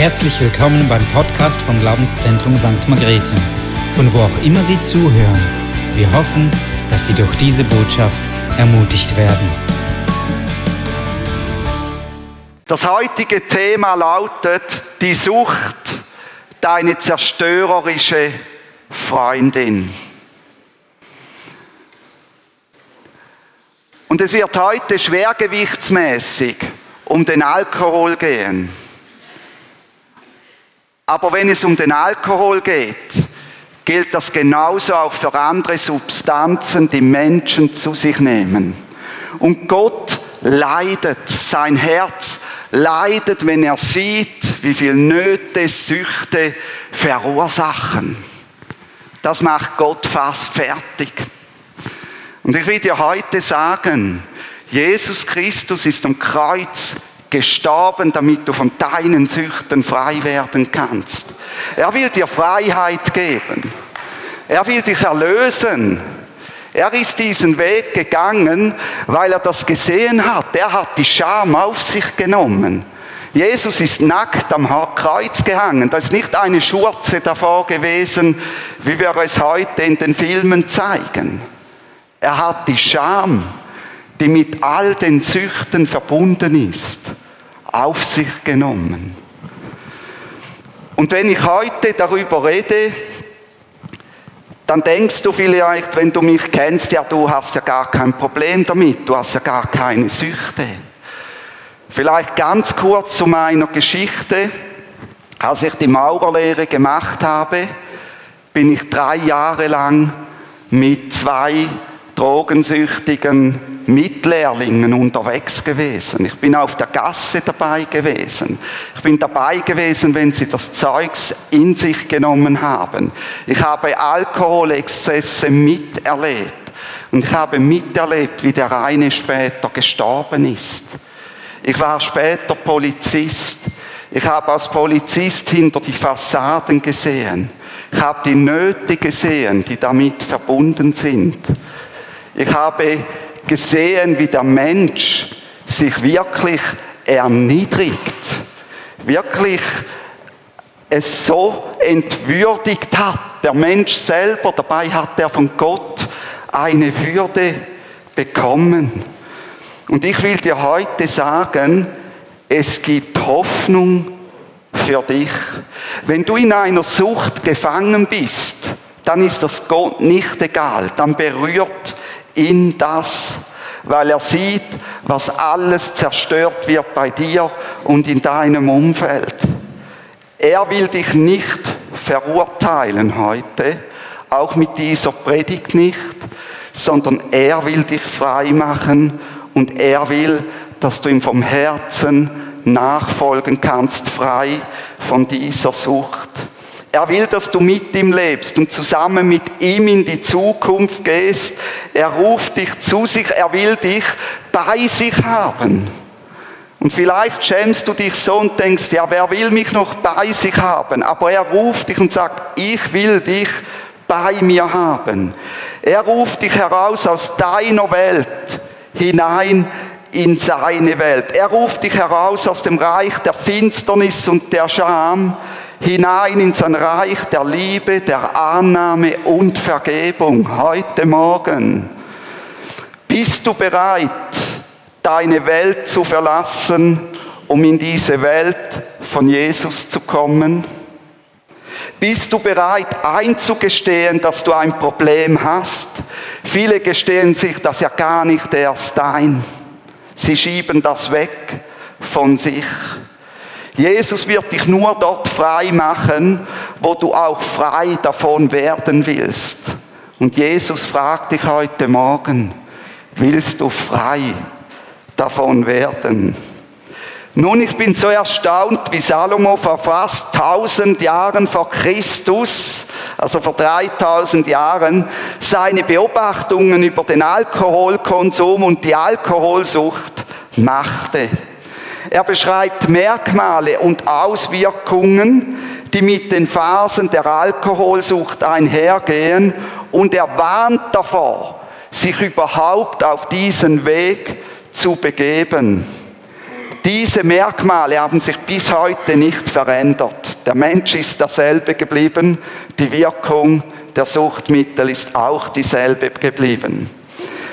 Herzlich 0.00 0.40
willkommen 0.40 0.88
beim 0.88 1.04
Podcast 1.08 1.60
vom 1.60 1.78
Glaubenszentrum 1.78 2.56
St. 2.56 2.88
Margrethe, 2.88 3.34
von 3.92 4.10
wo 4.14 4.20
auch 4.20 4.42
immer 4.42 4.62
Sie 4.62 4.80
zuhören. 4.80 5.38
Wir 5.94 6.10
hoffen, 6.14 6.50
dass 6.90 7.06
Sie 7.06 7.12
durch 7.12 7.36
diese 7.36 7.64
Botschaft 7.64 8.18
ermutigt 8.56 9.14
werden. 9.14 9.46
Das 12.66 12.88
heutige 12.88 13.46
Thema 13.46 13.94
lautet 13.94 14.62
die 15.02 15.12
Sucht, 15.12 15.76
deine 16.62 16.98
zerstörerische 16.98 18.32
Freundin. 18.88 19.92
Und 24.08 24.18
es 24.22 24.32
wird 24.32 24.56
heute 24.56 24.98
schwergewichtsmäßig 24.98 26.56
um 27.04 27.22
den 27.26 27.42
Alkohol 27.42 28.16
gehen. 28.16 28.70
Aber 31.10 31.32
wenn 31.32 31.48
es 31.48 31.64
um 31.64 31.74
den 31.74 31.90
Alkohol 31.90 32.60
geht, 32.60 33.24
gilt 33.84 34.14
das 34.14 34.32
genauso 34.32 34.94
auch 34.94 35.12
für 35.12 35.34
andere 35.34 35.76
Substanzen, 35.76 36.88
die 36.88 37.00
Menschen 37.00 37.74
zu 37.74 37.96
sich 37.96 38.20
nehmen. 38.20 38.76
Und 39.40 39.66
Gott 39.66 40.20
leidet, 40.42 41.18
sein 41.28 41.74
Herz 41.74 42.38
leidet, 42.70 43.44
wenn 43.44 43.64
er 43.64 43.76
sieht, 43.76 44.62
wie 44.62 44.72
viel 44.72 44.94
Nöte, 44.94 45.68
Süchte 45.68 46.54
verursachen. 46.92 48.16
Das 49.20 49.42
macht 49.42 49.76
Gott 49.78 50.06
fast 50.06 50.44
fertig. 50.44 51.12
Und 52.44 52.54
ich 52.54 52.64
will 52.68 52.78
dir 52.78 52.98
heute 52.98 53.40
sagen, 53.40 54.22
Jesus 54.70 55.26
Christus 55.26 55.86
ist 55.86 56.06
am 56.06 56.16
Kreuz 56.20 56.92
gestorben, 57.30 58.12
damit 58.12 58.46
du 58.46 58.52
von 58.52 58.72
deinen 58.76 59.26
Süchten 59.26 59.82
frei 59.82 60.22
werden 60.22 60.70
kannst. 60.70 61.26
Er 61.76 61.92
will 61.94 62.10
dir 62.10 62.26
Freiheit 62.26 63.14
geben. 63.14 63.72
Er 64.48 64.66
will 64.66 64.82
dich 64.82 65.00
erlösen. 65.00 66.00
Er 66.72 66.92
ist 66.92 67.18
diesen 67.18 67.58
Weg 67.58 67.94
gegangen, 67.94 68.74
weil 69.06 69.32
er 69.32 69.38
das 69.38 69.64
gesehen 69.64 70.24
hat. 70.24 70.54
Er 70.54 70.72
hat 70.72 70.98
die 70.98 71.04
Scham 71.04 71.56
auf 71.56 71.82
sich 71.82 72.16
genommen. 72.16 72.84
Jesus 73.32 73.80
ist 73.80 74.00
nackt 74.00 74.52
am 74.52 74.68
Kreuz 74.94 75.44
gehangen. 75.44 75.88
Da 75.88 75.98
ist 75.98 76.12
nicht 76.12 76.34
eine 76.34 76.60
Schurze 76.60 77.20
davor 77.20 77.66
gewesen, 77.66 78.40
wie 78.80 78.98
wir 78.98 79.14
es 79.22 79.38
heute 79.38 79.82
in 79.82 79.96
den 79.96 80.14
Filmen 80.14 80.68
zeigen. 80.68 81.40
Er 82.20 82.36
hat 82.36 82.66
die 82.66 82.76
Scham, 82.76 83.44
die 84.20 84.28
mit 84.28 84.62
all 84.62 84.94
den 84.94 85.22
Süchten 85.22 85.86
verbunden 85.86 86.70
ist, 86.70 87.00
auf 87.64 88.04
sich 88.04 88.44
genommen. 88.44 89.16
Und 90.94 91.10
wenn 91.12 91.30
ich 91.30 91.42
heute 91.42 91.94
darüber 91.94 92.44
rede, 92.44 92.92
dann 94.66 94.80
denkst 94.80 95.22
du 95.22 95.32
vielleicht, 95.32 95.96
wenn 95.96 96.12
du 96.12 96.20
mich 96.20 96.52
kennst, 96.52 96.92
ja, 96.92 97.02
du 97.02 97.28
hast 97.28 97.54
ja 97.54 97.62
gar 97.62 97.90
kein 97.90 98.12
Problem 98.12 98.64
damit, 98.66 99.08
du 99.08 99.16
hast 99.16 99.34
ja 99.34 99.40
gar 99.40 99.66
keine 99.66 100.08
Süchte. 100.10 100.66
Vielleicht 101.88 102.36
ganz 102.36 102.76
kurz 102.76 103.16
zu 103.16 103.26
meiner 103.26 103.66
Geschichte. 103.66 104.50
Als 105.40 105.62
ich 105.62 105.74
die 105.74 105.88
Maurerlehre 105.88 106.66
gemacht 106.66 107.22
habe, 107.22 107.66
bin 108.52 108.72
ich 108.72 108.88
drei 108.90 109.16
Jahre 109.16 109.66
lang 109.66 110.12
mit 110.68 111.14
zwei 111.14 111.66
drogensüchtigen 112.20 113.58
Mitlehrlingen 113.86 114.92
unterwegs 114.92 115.64
gewesen. 115.64 116.26
Ich 116.26 116.34
bin 116.34 116.54
auf 116.54 116.76
der 116.76 116.88
Gasse 116.88 117.40
dabei 117.42 117.84
gewesen. 117.84 118.58
Ich 118.94 119.02
bin 119.02 119.18
dabei 119.18 119.60
gewesen, 119.60 120.14
wenn 120.14 120.30
sie 120.30 120.46
das 120.46 120.74
Zeugs 120.74 121.34
in 121.50 121.74
sich 121.74 122.08
genommen 122.08 122.60
haben. 122.60 123.10
Ich 123.46 123.62
habe 123.62 123.98
Alkoholexzesse 123.98 125.48
miterlebt. 125.48 126.52
Und 127.10 127.24
ich 127.24 127.32
habe 127.32 127.58
miterlebt, 127.58 128.44
wie 128.44 128.52
der 128.52 128.70
eine 128.70 129.10
später 129.10 129.70
gestorben 129.70 130.52
ist. 130.52 130.84
Ich 131.62 131.80
war 131.80 131.98
später 132.00 132.54
Polizist. 132.54 133.60
Ich 134.10 134.26
habe 134.26 134.52
als 134.52 134.68
Polizist 134.68 135.48
hinter 135.48 135.80
die 135.80 135.92
Fassaden 135.92 136.82
gesehen. 136.82 137.48
Ich 137.90 138.00
habe 138.00 138.20
die 138.26 138.34
Nöte 138.34 138.98
gesehen, 138.98 139.64
die 139.64 139.78
damit 139.78 140.22
verbunden 140.22 140.92
sind. 140.92 141.38
Ich 142.34 142.52
habe 142.52 142.98
gesehen, 143.46 144.18
wie 144.18 144.28
der 144.28 144.44
Mensch 144.44 145.30
sich 145.66 146.02
wirklich 146.02 146.60
erniedrigt, 147.04 148.14
wirklich 149.04 149.60
es 150.88 151.26
so 151.26 151.64
entwürdigt 151.80 152.96
hat. 152.96 153.18
Der 153.42 153.54
Mensch 153.54 153.94
selber, 153.94 154.52
dabei 154.52 154.88
hat 154.88 155.18
er 155.18 155.28
von 155.28 155.50
Gott 155.56 156.06
eine 156.52 156.92
Würde 157.04 157.54
bekommen. 158.14 159.04
Und 159.88 160.04
ich 160.04 160.22
will 160.22 160.36
dir 160.36 160.60
heute 160.60 161.08
sagen, 161.08 161.86
es 162.48 162.82
gibt 162.82 163.18
Hoffnung 163.26 164.18
für 164.72 165.02
dich. 165.02 165.30
Wenn 166.02 166.24
du 166.24 166.36
in 166.36 166.52
einer 166.52 166.82
Sucht 166.82 167.42
gefangen 167.42 168.06
bist, 168.06 168.68
dann 169.04 169.24
ist 169.24 169.42
das 169.42 169.66
Gott 169.66 170.00
nicht 170.00 170.40
egal. 170.42 170.90
Dann 170.96 171.14
berührt 171.14 171.94
in 172.34 172.76
das, 172.78 173.34
weil 173.82 174.10
er 174.10 174.20
sieht, 174.20 174.62
was 175.02 175.30
alles 175.38 175.94
zerstört 175.94 176.68
wird 176.68 176.94
bei 176.94 177.10
dir 177.10 177.50
und 177.84 178.06
in 178.08 178.20
deinem 178.20 178.68
Umfeld. 178.68 179.34
Er 180.38 180.68
will 180.70 180.88
dich 180.88 181.14
nicht 181.14 181.60
verurteilen 181.92 183.18
heute, 183.18 183.78
auch 184.30 184.56
mit 184.56 184.78
dieser 184.78 185.12
Predigt 185.12 185.74
nicht, 185.74 186.16
sondern 186.72 187.20
er 187.30 187.64
will 187.66 187.84
dich 187.84 188.00
frei 188.00 188.52
machen 188.52 189.18
und 189.54 189.78
er 189.78 190.08
will, 190.08 190.42
dass 190.78 191.00
du 191.00 191.08
ihm 191.08 191.20
vom 191.20 191.42
Herzen 191.42 192.30
nachfolgen 192.64 193.60
kannst, 193.60 194.08
frei 194.08 194.48
von 194.98 195.26
dieser 195.26 195.72
Sucht. 195.72 196.30
Er 196.92 197.08
will, 197.08 197.26
dass 197.28 197.50
du 197.50 197.60
mit 197.60 197.94
ihm 197.94 198.12
lebst 198.12 198.58
und 198.58 198.72
zusammen 198.72 199.28
mit 199.28 199.42
ihm 199.60 199.86
in 199.86 200.04
die 200.04 200.22
Zukunft 200.22 201.04
gehst. 201.04 201.56
Er 201.94 202.08
ruft 202.08 202.56
dich 202.56 202.80
zu 202.80 203.06
sich, 203.06 203.30
er 203.30 203.52
will 203.52 203.76
dich 203.76 204.04
bei 204.50 204.88
sich 204.88 205.14
haben. 205.24 205.86
Und 206.80 206.92
vielleicht 206.92 207.44
schämst 207.44 207.86
du 207.86 207.92
dich 207.92 208.14
so 208.14 208.38
und 208.38 208.58
denkst, 208.58 208.90
ja, 208.90 209.08
wer 209.08 209.30
will 209.30 209.50
mich 209.50 209.70
noch 209.70 209.94
bei 209.96 210.32
sich 210.32 210.56
haben? 210.56 211.02
Aber 211.02 211.30
er 211.30 211.42
ruft 211.42 211.88
dich 211.88 211.98
und 211.98 212.10
sagt, 212.10 212.58
ich 212.58 212.92
will 212.92 213.20
dich 213.20 213.48
bei 214.08 214.32
mir 214.40 214.72
haben. 214.72 215.32
Er 215.82 216.00
ruft 216.00 216.42
dich 216.42 216.56
heraus 216.56 217.06
aus 217.06 217.36
deiner 217.36 217.88
Welt 217.90 218.60
hinein 218.94 219.70
in 220.10 220.36
seine 220.36 220.98
Welt. 220.98 221.36
Er 221.36 221.46
ruft 221.46 221.84
dich 221.84 221.94
heraus 221.94 222.48
aus 222.48 222.62
dem 222.62 222.78
Reich 222.78 223.16
der 223.18 223.34
Finsternis 223.34 224.26
und 224.26 224.52
der 224.52 224.68
Scham 224.68 225.36
hinein 225.80 226.40
in 226.40 226.54
sein 226.54 226.74
Reich 226.74 227.24
der 227.32 227.44
Liebe, 227.44 228.00
der 228.00 228.36
Annahme 228.36 229.16
und 229.24 229.58
Vergebung 229.58 230.46
heute 230.60 231.06
Morgen. 231.06 231.88
Bist 233.08 233.46
du 233.46 233.54
bereit, 233.54 234.10
deine 235.02 235.44
Welt 235.46 235.88
zu 235.88 236.04
verlassen, 236.04 237.00
um 237.48 237.64
in 237.64 237.78
diese 237.78 238.20
Welt 238.22 238.82
von 239.00 239.28
Jesus 239.28 239.88
zu 239.90 240.00
kommen? 240.00 240.64
Bist 241.98 242.32
du 242.32 242.38
bereit 242.38 243.04
einzugestehen, 243.04 244.20
dass 244.20 244.44
du 244.44 244.52
ein 244.52 244.78
Problem 244.78 245.42
hast? 245.42 245.90
Viele 246.44 246.80
gestehen 246.80 247.34
sich 247.34 247.60
das 247.60 247.80
ja 247.80 247.88
gar 247.88 248.24
nicht 248.24 248.52
erst 248.54 248.98
ein. 249.00 249.42
Sie 250.14 250.36
schieben 250.36 250.82
das 250.82 251.10
weg 251.10 251.60
von 252.00 252.38
sich. 252.38 252.64
Jesus 253.80 254.28
wird 254.28 254.52
dich 254.52 254.66
nur 254.66 254.94
dort 255.00 255.26
frei 255.26 255.72
machen, 255.72 256.46
wo 256.80 256.92
du 256.92 257.14
auch 257.14 257.40
frei 257.40 257.96
davon 258.02 258.52
werden 258.52 259.06
willst. 259.06 259.72
Und 260.18 260.36
Jesus 260.36 260.84
fragt 260.84 261.32
dich 261.32 261.44
heute 261.44 261.88
Morgen, 261.88 262.54
willst 263.12 263.58
du 263.58 263.70
frei 263.70 264.20
davon 265.16 265.64
werden? 265.64 266.36
Nun, 267.34 267.62
ich 267.62 267.74
bin 267.74 267.94
so 267.94 268.08
erstaunt, 268.08 268.80
wie 268.90 269.00
Salomo 269.00 269.56
vor 269.56 269.78
fast 269.78 270.34
1000 270.34 271.00
Jahren 271.00 271.46
vor 271.46 271.70
Christus, 271.70 272.84
also 273.16 273.40
vor 273.40 273.54
3000 273.54 274.46
Jahren, 274.46 275.08
seine 275.38 275.84
Beobachtungen 275.84 276.82
über 276.82 277.02
den 277.04 277.22
Alkoholkonsum 277.22 278.62
und 278.62 278.84
die 278.84 278.94
Alkoholsucht 278.94 280.26
machte. 280.56 281.30
Er 282.08 282.24
beschreibt 282.24 282.88
Merkmale 282.88 283.78
und 283.80 284.06
Auswirkungen, 284.06 285.58
die 285.92 286.02
mit 286.02 286.32
den 286.32 286.46
Phasen 286.46 287.10
der 287.10 287.26
Alkoholsucht 287.26 288.42
einhergehen 288.42 289.52
und 289.92 290.14
er 290.14 290.28
warnt 290.38 290.94
davor, 290.94 291.60
sich 291.90 292.20
überhaupt 292.20 293.04
auf 293.04 293.26
diesen 293.26 293.84
Weg 293.84 294.36
zu 294.72 294.96
begeben. 294.96 295.84
Diese 296.84 297.24
Merkmale 297.24 298.00
haben 298.00 298.20
sich 298.20 298.38
bis 298.38 298.72
heute 298.72 299.16
nicht 299.16 299.48
verändert. 299.48 300.38
Der 300.46 300.54
Mensch 300.54 300.94
ist 300.94 301.20
derselbe 301.20 301.74
geblieben, 301.74 302.38
die 302.78 302.90
Wirkung 302.90 303.62
der 303.94 304.06
Suchtmittel 304.06 304.88
ist 304.88 305.14
auch 305.14 305.50
dieselbe 305.50 306.10
geblieben. 306.10 306.88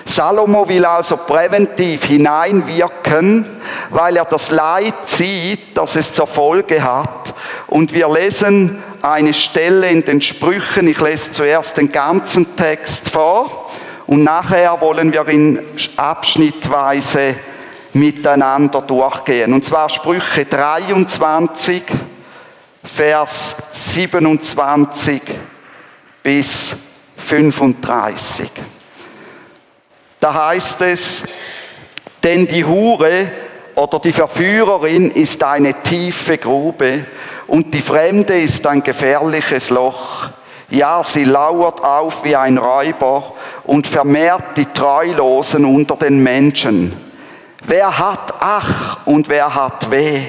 Salomo 0.07 0.68
will 0.68 0.86
also 0.86 1.18
präventiv 1.18 2.06
hineinwirken, 2.06 3.45
weil 3.89 4.15
er 4.15 4.25
das 4.25 4.51
Leid 4.51 4.95
sieht, 5.06 5.77
das 5.77 5.95
es 5.98 6.13
zur 6.13 6.27
Folge 6.27 6.81
hat. 6.81 7.33
Und 7.68 7.94
wir 7.94 8.07
lesen 8.07 8.81
eine 9.01 9.33
Stelle 9.33 9.89
in 9.89 10.06
den 10.06 10.21
Sprüchen. 10.21 10.88
Ich 10.88 11.01
lese 11.01 11.31
zuerst 11.31 11.77
den 11.77 11.92
ganzen 11.92 12.56
Text 12.56 13.09
vor 13.09 13.69
und 14.07 14.24
nachher 14.24 14.80
wollen 14.80 15.12
wir 15.12 15.27
ihn 15.27 15.59
abschnittweise 15.98 17.36
miteinander 17.94 18.81
durchgehen. 18.81 19.53
Und 19.53 19.65
zwar 19.65 19.89
Sprüche 19.89 20.45
23, 20.45 21.83
Vers 22.83 23.57
27 23.74 25.21
bis 26.24 26.75
35. 27.18 28.50
Da 30.27 30.47
heißt 30.47 30.81
es, 30.81 31.24
denn 32.21 32.47
die 32.47 32.65
Hure 32.65 33.31
oder 33.75 33.97
die 33.97 34.12
Verführerin 34.12 35.09
ist 35.09 35.41
eine 35.41 35.74
tiefe 35.83 36.38
Grube 36.38 37.06
und 37.47 37.74
die 37.74 37.79
Fremde 37.79 38.38
ist 38.38 38.68
ein 38.68 38.83
gefährliches 38.83 39.69
Loch. 39.69 40.27
Ja, 40.69 41.01
sie 41.06 41.24
lauert 41.24 41.81
auf 41.81 42.25
wie 42.25 42.35
ein 42.35 42.57
Räuber 42.57 43.35
und 43.63 43.88
vermehrt 43.88 44.57
die 44.57 44.65
Treulosen 44.65 45.63
unter 45.63 45.95
den 45.95 46.21
Menschen. 46.21 46.94
Wer 47.65 47.97
hat 47.97 48.33
Ach 48.41 48.97
und 49.06 49.29
wer 49.29 49.56
hat 49.56 49.89
Weh? 49.89 50.24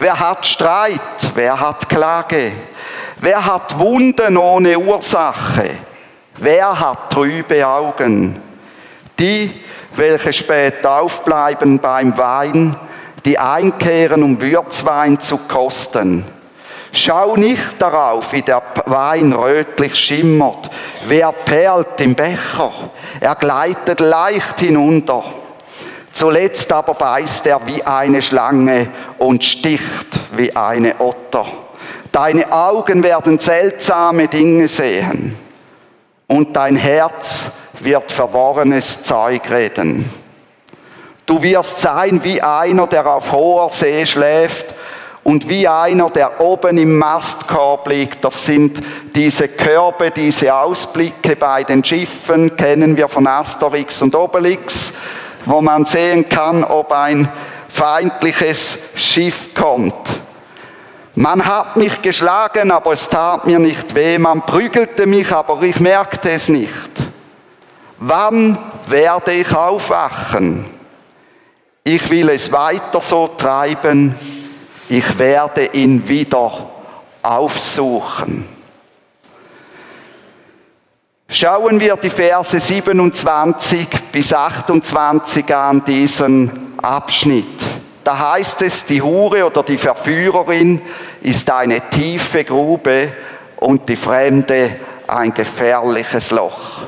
Wer 0.00 0.18
hat 0.18 0.44
Streit? 0.44 1.00
Wer 1.36 1.60
hat 1.60 1.88
Klage? 1.88 2.50
Wer 3.18 3.46
hat 3.46 3.78
Wunden 3.78 4.36
ohne 4.36 4.76
Ursache? 4.76 5.70
Wer 6.34 6.80
hat 6.80 7.10
trübe 7.12 7.64
Augen? 7.64 8.49
Die, 9.20 9.50
welche 9.92 10.32
spät 10.32 10.84
aufbleiben 10.86 11.78
beim 11.78 12.16
Wein, 12.16 12.74
die 13.24 13.38
einkehren, 13.38 14.22
um 14.22 14.40
Würzwein 14.40 15.20
zu 15.20 15.36
kosten. 15.36 16.24
Schau 16.92 17.36
nicht 17.36 17.80
darauf, 17.80 18.32
wie 18.32 18.42
der 18.42 18.62
Wein 18.86 19.32
rötlich 19.32 19.94
schimmert, 19.94 20.70
wer 21.06 21.30
perlt 21.32 22.00
im 22.00 22.14
Becher, 22.14 22.72
er 23.20 23.34
gleitet 23.36 24.00
leicht 24.00 24.58
hinunter. 24.58 25.22
Zuletzt 26.12 26.72
aber 26.72 26.94
beißt 26.94 27.46
er 27.46 27.60
wie 27.66 27.82
eine 27.84 28.22
Schlange 28.22 28.88
und 29.18 29.44
sticht 29.44 30.08
wie 30.32 30.54
eine 30.56 30.98
Otter. 30.98 31.46
Deine 32.10 32.50
Augen 32.50 33.04
werden 33.04 33.38
seltsame 33.38 34.26
Dinge 34.26 34.66
sehen 34.66 35.36
und 36.26 36.56
dein 36.56 36.74
Herz 36.74 37.52
wird 37.84 38.10
verworrenes 38.12 39.02
Zeug 39.02 39.50
reden. 39.50 40.08
Du 41.26 41.40
wirst 41.42 41.78
sein 41.78 42.20
wie 42.24 42.42
einer, 42.42 42.86
der 42.86 43.06
auf 43.06 43.30
hoher 43.30 43.70
See 43.70 44.04
schläft 44.04 44.74
und 45.22 45.48
wie 45.48 45.68
einer, 45.68 46.10
der 46.10 46.40
oben 46.40 46.76
im 46.78 46.98
Mastkorb 46.98 47.88
liegt. 47.88 48.24
Das 48.24 48.44
sind 48.44 48.80
diese 49.14 49.48
Körbe, 49.48 50.10
diese 50.10 50.52
Ausblicke 50.52 51.36
bei 51.36 51.62
den 51.62 51.84
Schiffen, 51.84 52.56
kennen 52.56 52.96
wir 52.96 53.08
von 53.08 53.26
Asterix 53.26 54.02
und 54.02 54.14
Obelix, 54.14 54.92
wo 55.44 55.60
man 55.60 55.84
sehen 55.84 56.28
kann, 56.28 56.64
ob 56.64 56.90
ein 56.92 57.28
feindliches 57.68 58.78
Schiff 58.96 59.54
kommt. 59.54 59.94
Man 61.14 61.44
hat 61.44 61.76
mich 61.76 62.00
geschlagen, 62.02 62.70
aber 62.70 62.92
es 62.92 63.08
tat 63.08 63.46
mir 63.46 63.58
nicht 63.58 63.94
weh. 63.94 64.16
Man 64.18 64.42
prügelte 64.42 65.06
mich, 65.06 65.30
aber 65.32 65.60
ich 65.62 65.78
merkte 65.80 66.30
es 66.30 66.48
nicht. 66.48 66.89
Wann 68.02 68.56
werde 68.86 69.32
ich 69.32 69.54
aufwachen? 69.54 70.64
Ich 71.84 72.08
will 72.08 72.30
es 72.30 72.50
weiter 72.50 73.02
so 73.02 73.28
treiben. 73.28 74.14
Ich 74.88 75.18
werde 75.18 75.66
ihn 75.66 76.08
wieder 76.08 76.70
aufsuchen. 77.22 78.48
Schauen 81.28 81.78
wir 81.78 81.96
die 81.96 82.08
Verse 82.08 82.58
27 82.58 83.86
bis 84.10 84.32
28 84.32 85.54
an 85.54 85.84
diesen 85.84 86.50
Abschnitt. 86.78 87.62
Da 88.02 88.32
heißt 88.32 88.62
es, 88.62 88.86
die 88.86 89.02
Hure 89.02 89.44
oder 89.44 89.62
die 89.62 89.76
Verführerin 89.76 90.80
ist 91.20 91.50
eine 91.50 91.82
tiefe 91.90 92.44
Grube 92.44 93.12
und 93.56 93.86
die 93.90 93.96
Fremde 93.96 94.76
ein 95.06 95.34
gefährliches 95.34 96.30
Loch. 96.30 96.79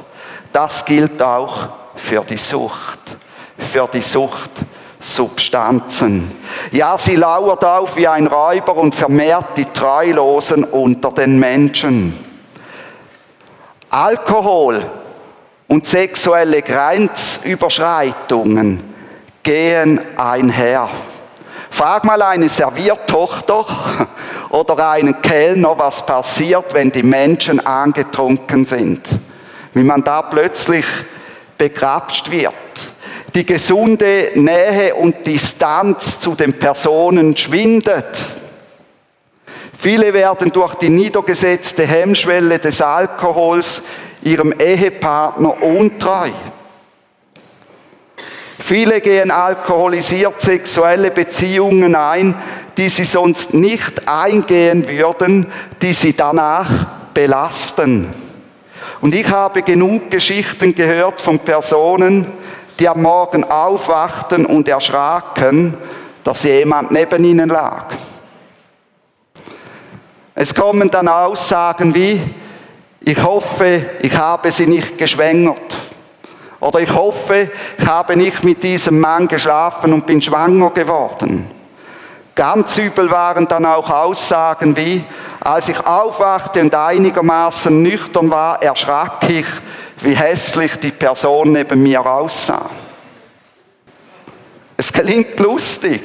Das 0.52 0.84
gilt 0.84 1.20
auch 1.22 1.68
für 1.96 2.22
die 2.24 2.36
Sucht, 2.36 3.16
für 3.56 3.88
die 3.92 4.02
Suchtsubstanzen. 4.02 6.30
Ja, 6.70 6.96
sie 6.98 7.16
lauert 7.16 7.64
auf 7.64 7.96
wie 7.96 8.06
ein 8.06 8.26
Räuber 8.26 8.76
und 8.76 8.94
vermehrt 8.94 9.56
die 9.56 9.64
Treulosen 9.64 10.64
unter 10.64 11.12
den 11.12 11.38
Menschen. 11.38 12.12
Alkohol 13.88 14.84
und 15.68 15.86
sexuelle 15.86 16.60
Grenzüberschreitungen 16.60 18.92
gehen 19.42 20.02
einher. 20.16 20.90
Frag 21.70 22.04
mal 22.04 22.20
eine 22.20 22.50
Serviertochter 22.50 23.64
oder 24.50 24.90
einen 24.90 25.22
Kellner, 25.22 25.78
was 25.78 26.04
passiert, 26.04 26.74
wenn 26.74 26.92
die 26.92 27.02
Menschen 27.02 27.66
angetrunken 27.66 28.66
sind 28.66 29.08
wie 29.74 29.82
man 29.82 30.04
da 30.04 30.22
plötzlich 30.22 30.86
begrapscht 31.56 32.30
wird. 32.30 32.52
Die 33.34 33.46
gesunde 33.46 34.32
Nähe 34.34 34.94
und 34.94 35.26
Distanz 35.26 36.18
zu 36.18 36.34
den 36.34 36.52
Personen 36.52 37.36
schwindet. 37.36 38.18
Viele 39.78 40.12
werden 40.12 40.52
durch 40.52 40.74
die 40.74 40.90
niedergesetzte 40.90 41.84
Hemmschwelle 41.86 42.58
des 42.58 42.80
Alkohols 42.82 43.82
ihrem 44.22 44.52
Ehepartner 44.52 45.62
untreu. 45.62 46.30
Viele 48.58 49.00
gehen 49.00 49.32
alkoholisiert 49.32 50.40
sexuelle 50.40 51.10
Beziehungen 51.10 51.96
ein, 51.96 52.36
die 52.76 52.88
sie 52.88 53.04
sonst 53.04 53.54
nicht 53.54 54.08
eingehen 54.08 54.86
würden, 54.86 55.50
die 55.80 55.92
sie 55.92 56.12
danach 56.12 56.70
belasten. 57.12 58.08
Und 59.00 59.14
ich 59.14 59.28
habe 59.30 59.62
genug 59.62 60.10
Geschichten 60.10 60.74
gehört 60.74 61.20
von 61.20 61.38
Personen, 61.38 62.26
die 62.78 62.88
am 62.88 63.02
Morgen 63.02 63.44
aufwachten 63.44 64.46
und 64.46 64.68
erschraken, 64.68 65.76
dass 66.24 66.44
jemand 66.44 66.90
neben 66.90 67.24
ihnen 67.24 67.48
lag. 67.48 67.86
Es 70.34 70.54
kommen 70.54 70.90
dann 70.90 71.08
Aussagen 71.08 71.94
wie, 71.94 72.20
ich 73.00 73.22
hoffe, 73.22 73.90
ich 74.00 74.16
habe 74.16 74.50
sie 74.50 74.66
nicht 74.66 74.96
geschwängert. 74.96 75.76
Oder 76.60 76.80
ich 76.80 76.94
hoffe, 76.94 77.50
ich 77.76 77.86
habe 77.86 78.16
nicht 78.16 78.44
mit 78.44 78.62
diesem 78.62 79.00
Mann 79.00 79.26
geschlafen 79.26 79.92
und 79.92 80.06
bin 80.06 80.22
schwanger 80.22 80.70
geworden. 80.70 81.44
Ganz 82.34 82.78
übel 82.78 83.10
waren 83.10 83.46
dann 83.46 83.66
auch 83.66 83.90
Aussagen 83.90 84.76
wie, 84.76 85.04
als 85.40 85.68
ich 85.68 85.78
aufwachte 85.86 86.60
und 86.60 86.74
einigermaßen 86.74 87.82
nüchtern 87.82 88.30
war, 88.30 88.62
erschrak 88.62 89.28
ich, 89.28 89.46
wie 89.98 90.14
hässlich 90.14 90.76
die 90.76 90.90
Person 90.90 91.52
neben 91.52 91.82
mir 91.82 92.04
aussah. 92.04 92.70
Es 94.76 94.92
klingt 94.92 95.38
lustig 95.38 96.02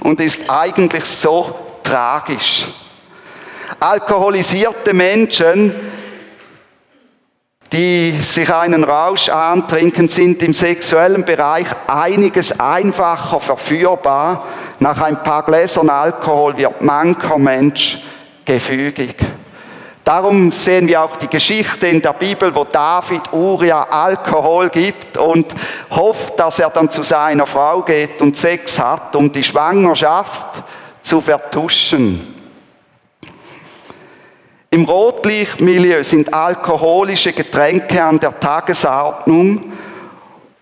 und 0.00 0.20
ist 0.20 0.48
eigentlich 0.50 1.04
so 1.04 1.58
tragisch. 1.82 2.66
Alkoholisierte 3.80 4.92
Menschen 4.92 5.74
die 7.72 8.12
sich 8.22 8.52
einen 8.52 8.84
Rausch 8.84 9.30
antrinken, 9.30 10.08
sind 10.08 10.42
im 10.42 10.52
sexuellen 10.52 11.24
Bereich 11.24 11.66
einiges 11.86 12.60
einfacher 12.60 13.40
verführbar. 13.40 14.44
Nach 14.78 15.00
ein 15.00 15.22
paar 15.22 15.42
Gläsern 15.42 15.88
Alkohol 15.88 16.56
wird 16.58 16.82
mancher 16.82 17.38
Mensch 17.38 17.98
gefügig. 18.44 19.16
Darum 20.04 20.50
sehen 20.50 20.88
wir 20.88 21.00
auch 21.00 21.16
die 21.16 21.28
Geschichte 21.28 21.86
in 21.86 22.02
der 22.02 22.12
Bibel, 22.12 22.54
wo 22.54 22.64
David 22.64 23.32
Uria 23.32 23.82
Alkohol 23.82 24.68
gibt 24.68 25.16
und 25.16 25.54
hofft, 25.90 26.38
dass 26.38 26.58
er 26.58 26.70
dann 26.70 26.90
zu 26.90 27.02
seiner 27.02 27.46
Frau 27.46 27.82
geht 27.82 28.20
und 28.20 28.36
Sex 28.36 28.78
hat, 28.78 29.14
um 29.14 29.30
die 29.30 29.44
Schwangerschaft 29.44 30.62
zu 31.02 31.20
vertuschen. 31.20 32.41
Im 34.72 34.84
Rotlichtmilieu 34.84 36.02
sind 36.02 36.34
alkoholische 36.34 37.32
Getränke 37.32 38.02
an 38.02 38.18
der 38.18 38.40
Tagesordnung 38.40 39.72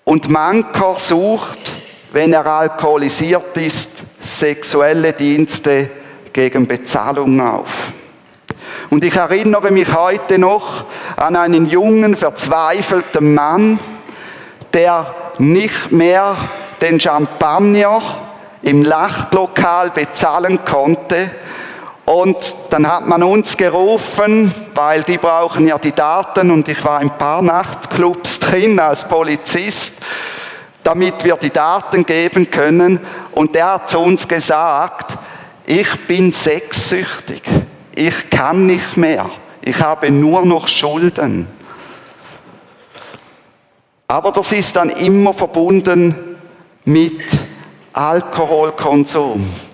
und 0.04 0.28
mancher 0.28 0.98
sucht 0.98 1.72
wenn 2.12 2.32
er 2.32 2.46
alkoholisiert 2.46 3.56
ist, 3.56 3.90
sexuelle 4.20 5.12
Dienste 5.12 5.90
gegen 6.32 6.66
Bezahlung 6.66 7.40
auf. 7.40 7.92
Und 8.90 9.04
ich 9.04 9.14
erinnere 9.14 9.70
mich 9.70 9.92
heute 9.94 10.38
noch 10.38 10.84
an 11.16 11.36
einen 11.36 11.66
jungen, 11.66 12.16
verzweifelten 12.16 13.34
Mann, 13.34 13.78
der 14.72 15.14
nicht 15.38 15.92
mehr 15.92 16.36
den 16.80 16.98
Champagner 16.98 18.02
im 18.62 18.82
Lachtlokal 18.82 19.90
bezahlen 19.90 20.64
konnte. 20.64 21.30
Und 22.10 22.56
dann 22.70 22.88
hat 22.88 23.06
man 23.06 23.22
uns 23.22 23.56
gerufen, 23.56 24.52
weil 24.74 25.04
die 25.04 25.16
brauchen 25.16 25.68
ja 25.68 25.78
die 25.78 25.92
Daten 25.92 26.50
und 26.50 26.66
ich 26.66 26.84
war 26.84 27.00
in 27.00 27.08
ein 27.08 27.16
paar 27.16 27.40
Nachtclubs 27.40 28.40
drin 28.40 28.80
als 28.80 29.06
Polizist, 29.06 29.98
damit 30.82 31.22
wir 31.22 31.36
die 31.36 31.50
Daten 31.50 32.04
geben 32.04 32.50
können. 32.50 32.98
Und 33.30 33.54
der 33.54 33.74
hat 33.74 33.90
zu 33.90 34.00
uns 34.00 34.26
gesagt, 34.26 35.16
ich 35.64 35.88
bin 36.08 36.32
sexsüchtig, 36.32 37.42
ich 37.94 38.28
kann 38.28 38.66
nicht 38.66 38.96
mehr, 38.96 39.30
ich 39.62 39.80
habe 39.80 40.10
nur 40.10 40.44
noch 40.44 40.66
Schulden. 40.66 41.46
Aber 44.08 44.32
das 44.32 44.50
ist 44.50 44.74
dann 44.74 44.90
immer 44.90 45.32
verbunden 45.32 46.36
mit 46.84 47.22
Alkoholkonsum. 47.92 49.69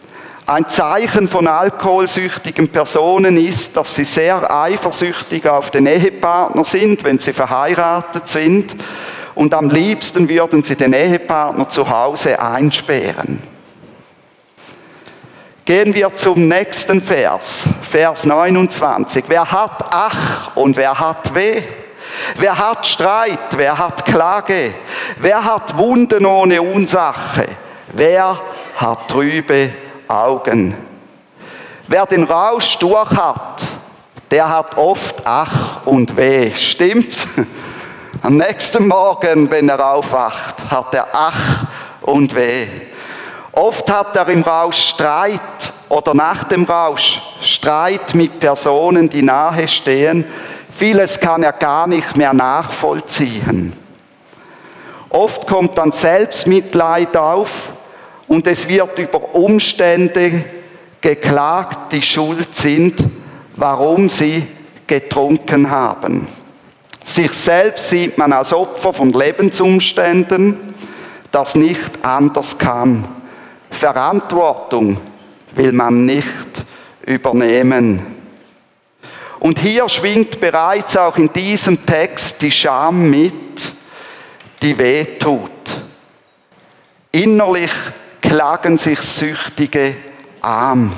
Ein 0.49 0.69
Zeichen 0.69 1.27
von 1.27 1.49
alkoholsüchtigen 1.49 2.69
Personen 2.69 3.37
ist, 3.37 3.77
dass 3.77 3.97
sie 3.97 4.05
sehr 4.05 4.49
eifersüchtig 4.55 5.45
auf 5.45 5.73
den 5.73 5.87
Ehepartner 5.87 6.65
sind, 6.65 7.03
wenn 7.03 7.19
sie 7.19 7.33
verheiratet 7.33 8.29
sind. 8.29 8.77
Und 9.35 9.53
am 9.53 9.71
liebsten 9.71 10.29
würden 10.29 10.63
sie 10.63 10.77
den 10.77 10.93
Ehepartner 10.93 11.69
zu 11.69 11.91
Hause 11.91 12.41
einsperren. 12.41 13.43
Gehen 15.65 15.93
wir 15.97 16.15
zum 16.15 16.47
nächsten 16.47 17.03
Vers, 17.03 17.65
Vers 17.91 18.25
29. 18.25 19.25
Wer 19.27 19.51
hat 19.51 19.85
Ach 19.91 20.57
und 20.57 20.77
wer 20.77 20.97
hat 20.97 21.35
Weh? 21.35 21.61
Wer 22.37 22.57
hat 22.57 22.87
Streit? 22.87 23.57
Wer 23.57 23.77
hat 23.77 24.05
Klage? 24.05 24.75
Wer 25.19 25.45
hat 25.45 25.77
Wunden 25.77 26.25
ohne 26.25 26.63
Ursache? 26.63 27.47
Wer 27.93 28.39
hat 28.77 29.09
trübe 29.09 29.71
Augen? 30.09 30.75
Wer 31.89 32.07
den 32.07 32.25
Rausch 32.25 32.77
durch 32.79 33.11
hat, 33.11 33.63
der 34.31 34.49
hat 34.49 34.77
oft 34.77 35.23
Ach 35.25 35.87
und 35.87 36.17
Weh. 36.17 36.53
Stimmt's? 36.55 37.27
Am 38.23 38.37
nächsten 38.37 38.89
Morgen, 38.89 39.51
wenn 39.51 39.69
er 39.69 39.93
aufwacht, 39.93 40.57
hat 40.69 40.95
er 40.95 41.07
Ach 41.13 41.65
und 42.03 42.35
Weh. 42.35 42.67
Oft 43.53 43.91
hat 43.91 44.17
er 44.17 44.29
im 44.29 44.43
Rausch 44.43 44.79
Streit 44.79 45.73
oder 45.89 46.13
nach 46.13 46.45
dem 46.45 46.65
Rausch 46.65 47.23
Streit 47.41 48.15
mit 48.15 48.41
Personen, 48.41 49.09
die 49.09 49.23
nahe 49.23 49.69
stehen. 49.69 50.25
Vieles 50.71 51.21
kann 51.21 51.43
er 51.43 51.53
gar 51.53 51.87
nicht 51.87 52.17
mehr 52.17 52.35
nachvollziehen. 52.35 53.73
Oft 55.09 55.47
kommt 55.47 55.79
dann 55.79 55.93
Selbstmitleid 55.93 57.17
auf 57.17 57.76
und 58.29 58.47
es 58.47 58.69
wird 58.69 58.99
über 58.99 59.35
Umstände 59.35 60.45
geklagt, 61.01 61.93
die 61.93 62.03
schuld 62.03 62.55
sind, 62.55 62.95
warum 63.55 64.09
sie 64.09 64.47
getrunken 64.87 65.71
haben. 65.71 66.27
Sich 67.05 67.31
selbst 67.33 67.91
sieht 67.91 68.19
man 68.19 68.33
als 68.33 68.53
Opfer 68.53 68.93
von 68.93 69.13
Lebensumständen, 69.13 70.75
das 71.31 71.55
nicht 71.55 72.05
anders 72.05 72.59
kann. 72.59 73.07
Verantwortung 73.71 74.99
will 75.55 75.73
man 75.73 76.05
nicht 76.05 76.47
übernehmen. 77.05 78.05
Und 79.39 79.59
hier 79.61 79.89
schwingt 79.89 80.41
bereits 80.41 80.97
auch 80.97 81.17
in 81.17 81.33
diesem 81.33 81.85
Text 81.87 82.43
die 82.43 82.51
Scham 82.51 83.11
mit, 83.11 83.33
die 84.63 84.77
weh 84.79 85.05
tut. 85.19 85.51
Innerlich 87.13 87.71
klagen 88.37 88.77
sich 88.77 88.99
Süchtige 88.99 89.97
an. 90.43 90.93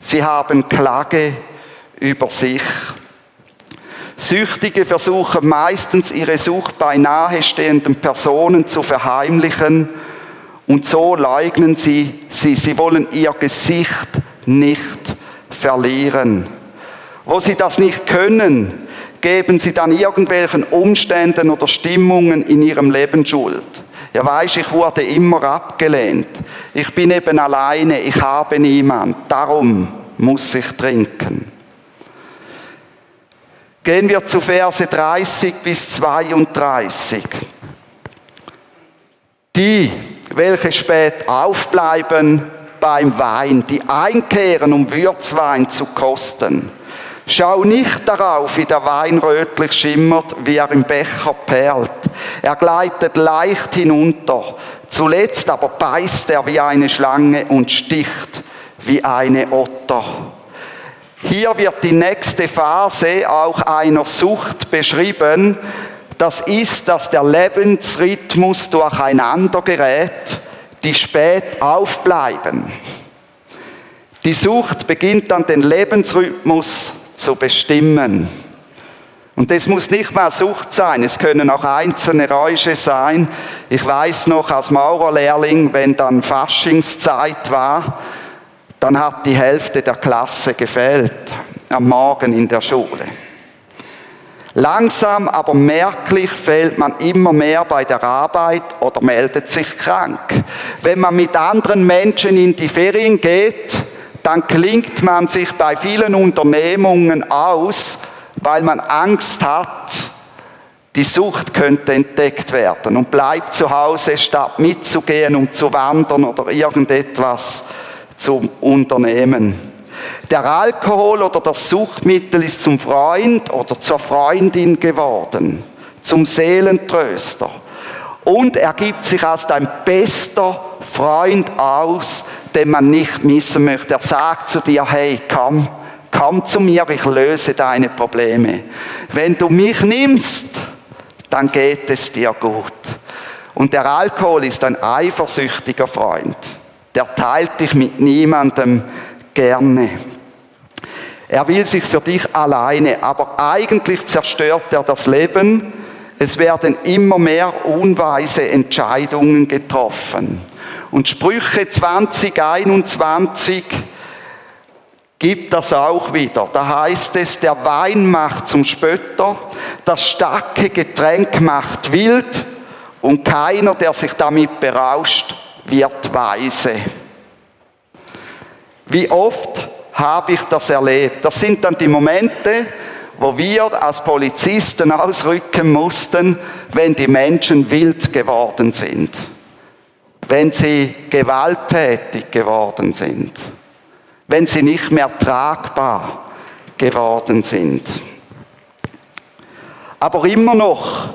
Sie 0.00 0.22
haben 0.22 0.68
Klage 0.68 1.32
über 1.98 2.28
sich. 2.28 2.60
Süchtige 4.18 4.84
versuchen 4.84 5.48
meistens 5.48 6.10
ihre 6.10 6.36
Sucht 6.36 6.76
bei 6.76 6.98
nahestehenden 6.98 7.94
Personen 7.94 8.68
zu 8.68 8.82
verheimlichen 8.82 9.88
und 10.66 10.84
so 10.84 11.16
leugnen 11.16 11.74
sie 11.74 12.20
sie. 12.28 12.54
Sie 12.54 12.76
wollen 12.76 13.08
ihr 13.12 13.32
Gesicht 13.32 14.08
nicht 14.44 15.16
verlieren. 15.48 16.46
Wo 17.24 17.40
sie 17.40 17.54
das 17.54 17.78
nicht 17.78 18.06
können, 18.06 18.88
geben 19.22 19.58
sie 19.58 19.72
dann 19.72 19.90
irgendwelchen 19.90 20.64
Umständen 20.64 21.48
oder 21.48 21.66
Stimmungen 21.66 22.42
in 22.42 22.60
ihrem 22.60 22.90
Leben 22.90 23.24
Schuld. 23.24 23.71
Ja, 24.12 24.24
weiß 24.24 24.58
ich 24.58 24.70
wurde 24.70 25.02
immer 25.02 25.42
abgelehnt. 25.42 26.28
Ich 26.74 26.94
bin 26.94 27.10
eben 27.10 27.38
alleine, 27.38 28.00
ich 28.00 28.20
habe 28.20 28.58
niemand. 28.58 29.16
Darum 29.28 29.88
muss 30.18 30.54
ich 30.54 30.66
trinken. 30.72 31.50
Gehen 33.82 34.08
wir 34.08 34.24
zu 34.26 34.40
Verse 34.40 34.86
30 34.86 35.54
bis 35.54 35.90
32. 35.90 37.22
Die, 39.56 39.90
welche 40.34 40.70
spät 40.70 41.28
aufbleiben 41.28 42.42
beim 42.78 43.18
Wein, 43.18 43.64
die 43.68 43.80
einkehren, 43.88 44.72
um 44.72 44.92
Würzwein 44.92 45.70
zu 45.70 45.86
kosten. 45.86 46.70
Schau 47.26 47.64
nicht 47.64 48.06
darauf, 48.06 48.56
wie 48.56 48.64
der 48.64 48.84
Wein 48.84 49.18
rötlich 49.18 49.72
schimmert, 49.72 50.34
wie 50.44 50.56
er 50.56 50.70
im 50.70 50.82
Becher 50.82 51.34
perlt. 51.46 52.01
Er 52.42 52.56
gleitet 52.56 53.16
leicht 53.16 53.74
hinunter. 53.74 54.56
Zuletzt 54.88 55.48
aber 55.48 55.68
beißt 55.68 56.30
er 56.30 56.44
wie 56.46 56.60
eine 56.60 56.88
Schlange 56.88 57.46
und 57.46 57.70
sticht 57.70 58.42
wie 58.78 59.02
eine 59.02 59.50
Otter. 59.50 60.04
Hier 61.22 61.56
wird 61.56 61.84
die 61.84 61.92
nächste 61.92 62.48
Phase 62.48 63.30
auch 63.30 63.60
einer 63.62 64.04
Sucht 64.04 64.70
beschrieben, 64.70 65.56
das 66.18 66.40
ist, 66.40 66.86
dass 66.88 67.10
der 67.10 67.24
Lebensrhythmus 67.24 68.70
durcheinander 68.70 69.62
gerät, 69.62 70.38
die 70.84 70.94
spät 70.94 71.60
aufbleiben. 71.60 72.70
Die 74.24 74.32
Sucht 74.32 74.86
beginnt 74.86 75.30
dann 75.30 75.46
den 75.46 75.62
Lebensrhythmus 75.62 76.92
zu 77.16 77.34
bestimmen. 77.34 78.28
Und 79.34 79.50
das 79.50 79.66
muss 79.66 79.90
nicht 79.90 80.14
mal 80.14 80.30
Sucht 80.30 80.74
sein, 80.74 81.02
es 81.02 81.18
können 81.18 81.48
auch 81.48 81.64
einzelne 81.64 82.28
Räusche 82.28 82.76
sein. 82.76 83.28
Ich 83.70 83.84
weiß 83.84 84.26
noch 84.26 84.50
als 84.50 84.70
Maurerlehrling, 84.70 85.72
wenn 85.72 85.96
dann 85.96 86.22
Faschingszeit 86.22 87.50
war, 87.50 87.98
dann 88.78 88.98
hat 88.98 89.24
die 89.24 89.34
Hälfte 89.34 89.80
der 89.80 89.94
Klasse 89.94 90.54
gefehlt 90.54 91.32
am 91.70 91.88
Morgen 91.88 92.32
in 92.32 92.46
der 92.46 92.60
Schule. 92.60 93.06
Langsam, 94.54 95.28
aber 95.28 95.54
merklich 95.54 96.28
fehlt 96.28 96.78
man 96.78 96.96
immer 96.98 97.32
mehr 97.32 97.64
bei 97.64 97.84
der 97.84 98.04
Arbeit 98.04 98.62
oder 98.80 99.00
meldet 99.00 99.48
sich 99.48 99.78
krank. 99.78 100.44
Wenn 100.82 101.00
man 101.00 101.16
mit 101.16 101.34
anderen 101.34 101.86
Menschen 101.86 102.36
in 102.36 102.54
die 102.54 102.68
Ferien 102.68 103.18
geht, 103.18 103.74
dann 104.22 104.46
klingt 104.46 105.02
man 105.02 105.26
sich 105.28 105.50
bei 105.52 105.74
vielen 105.74 106.14
Unternehmungen 106.14 107.30
aus, 107.30 107.96
weil 108.42 108.62
man 108.62 108.80
Angst 108.80 109.42
hat, 109.44 109.92
die 110.94 111.04
Sucht 111.04 111.54
könnte 111.54 111.94
entdeckt 111.94 112.52
werden 112.52 112.96
und 112.96 113.10
bleibt 113.10 113.54
zu 113.54 113.70
Hause, 113.70 114.18
statt 114.18 114.58
mitzugehen, 114.58 115.34
um 115.36 115.50
zu 115.50 115.72
wandern 115.72 116.24
oder 116.24 116.50
irgendetwas 116.50 117.62
zu 118.16 118.50
unternehmen. 118.60 119.58
Der 120.30 120.44
Alkohol 120.44 121.22
oder 121.22 121.40
das 121.40 121.68
Suchtmittel 121.68 122.42
ist 122.42 122.60
zum 122.60 122.78
Freund 122.78 123.50
oder 123.52 123.78
zur 123.78 123.98
Freundin 123.98 124.78
geworden, 124.78 125.62
zum 126.02 126.26
Seelentröster. 126.26 127.50
Und 128.24 128.56
er 128.56 128.72
gibt 128.72 129.04
sich 129.04 129.24
als 129.24 129.46
dein 129.46 129.68
bester 129.84 130.60
Freund 130.80 131.50
aus, 131.58 132.24
den 132.54 132.70
man 132.70 132.90
nicht 132.90 133.24
missen 133.24 133.64
möchte. 133.64 133.94
Er 133.94 134.00
sagt 134.00 134.50
zu 134.50 134.60
dir, 134.60 134.84
hey, 134.90 135.20
komm, 135.32 135.68
komm 136.22 136.46
zu 136.46 136.60
mir, 136.60 136.86
ich 136.88 137.04
löse 137.04 137.52
deine 137.52 137.88
Probleme. 137.88 138.60
Wenn 139.12 139.36
du 139.36 139.48
mich 139.48 139.82
nimmst, 139.82 140.60
dann 141.28 141.50
geht 141.50 141.90
es 141.90 142.12
dir 142.12 142.32
gut. 142.38 142.72
Und 143.54 143.72
der 143.72 143.84
Alkohol 143.84 144.44
ist 144.44 144.62
ein 144.62 144.80
eifersüchtiger 144.80 145.88
Freund. 145.88 146.36
Der 146.94 147.12
teilt 147.12 147.58
dich 147.58 147.74
mit 147.74 147.98
niemandem 147.98 148.84
gerne. 149.34 149.90
Er 151.26 151.48
will 151.48 151.66
sich 151.66 151.82
für 151.82 152.00
dich 152.00 152.22
alleine, 152.32 153.02
aber 153.02 153.40
eigentlich 153.40 154.06
zerstört 154.06 154.72
er 154.72 154.84
das 154.84 155.08
Leben, 155.08 155.72
es 156.20 156.38
werden 156.38 156.76
immer 156.84 157.18
mehr 157.18 157.66
unweise 157.66 158.48
Entscheidungen 158.48 159.48
getroffen. 159.48 160.40
Und 160.92 161.08
Sprüche 161.08 161.68
2021 161.68 163.64
gibt 165.22 165.52
das 165.52 165.72
auch 165.72 166.12
wieder. 166.12 166.48
Da 166.52 166.82
heißt 166.82 167.14
es, 167.14 167.38
der 167.38 167.56
Wein 167.64 168.06
macht 168.06 168.48
zum 168.48 168.64
Spötter, 168.64 169.36
das 169.84 170.08
starke 170.08 170.68
Getränk 170.68 171.40
macht 171.40 171.92
wild 171.92 172.44
und 173.00 173.24
keiner, 173.24 173.76
der 173.76 173.92
sich 173.92 174.12
damit 174.14 174.58
berauscht, 174.58 175.32
wird 175.66 176.12
weise. 176.12 176.72
Wie 178.86 179.08
oft 179.08 179.68
habe 179.92 180.32
ich 180.32 180.40
das 180.40 180.70
erlebt? 180.70 181.24
Das 181.24 181.38
sind 181.38 181.62
dann 181.62 181.76
die 181.78 181.86
Momente, 181.86 182.66
wo 183.16 183.38
wir 183.38 183.80
als 183.80 184.02
Polizisten 184.02 184.90
ausrücken 184.90 185.72
mussten, 185.72 186.36
wenn 186.70 186.96
die 186.96 187.06
Menschen 187.06 187.70
wild 187.70 188.12
geworden 188.12 188.72
sind, 188.72 189.16
wenn 190.26 190.50
sie 190.50 190.92
gewalttätig 191.08 192.28
geworden 192.32 192.92
sind, 192.92 193.38
wenn 194.32 194.46
sie 194.46 194.62
nicht 194.62 194.90
mehr 194.90 195.10
tragbar 195.18 196.24
geworden 196.78 197.42
sind. 197.42 197.86
Aber 200.00 200.24
immer 200.24 200.54
noch 200.54 201.10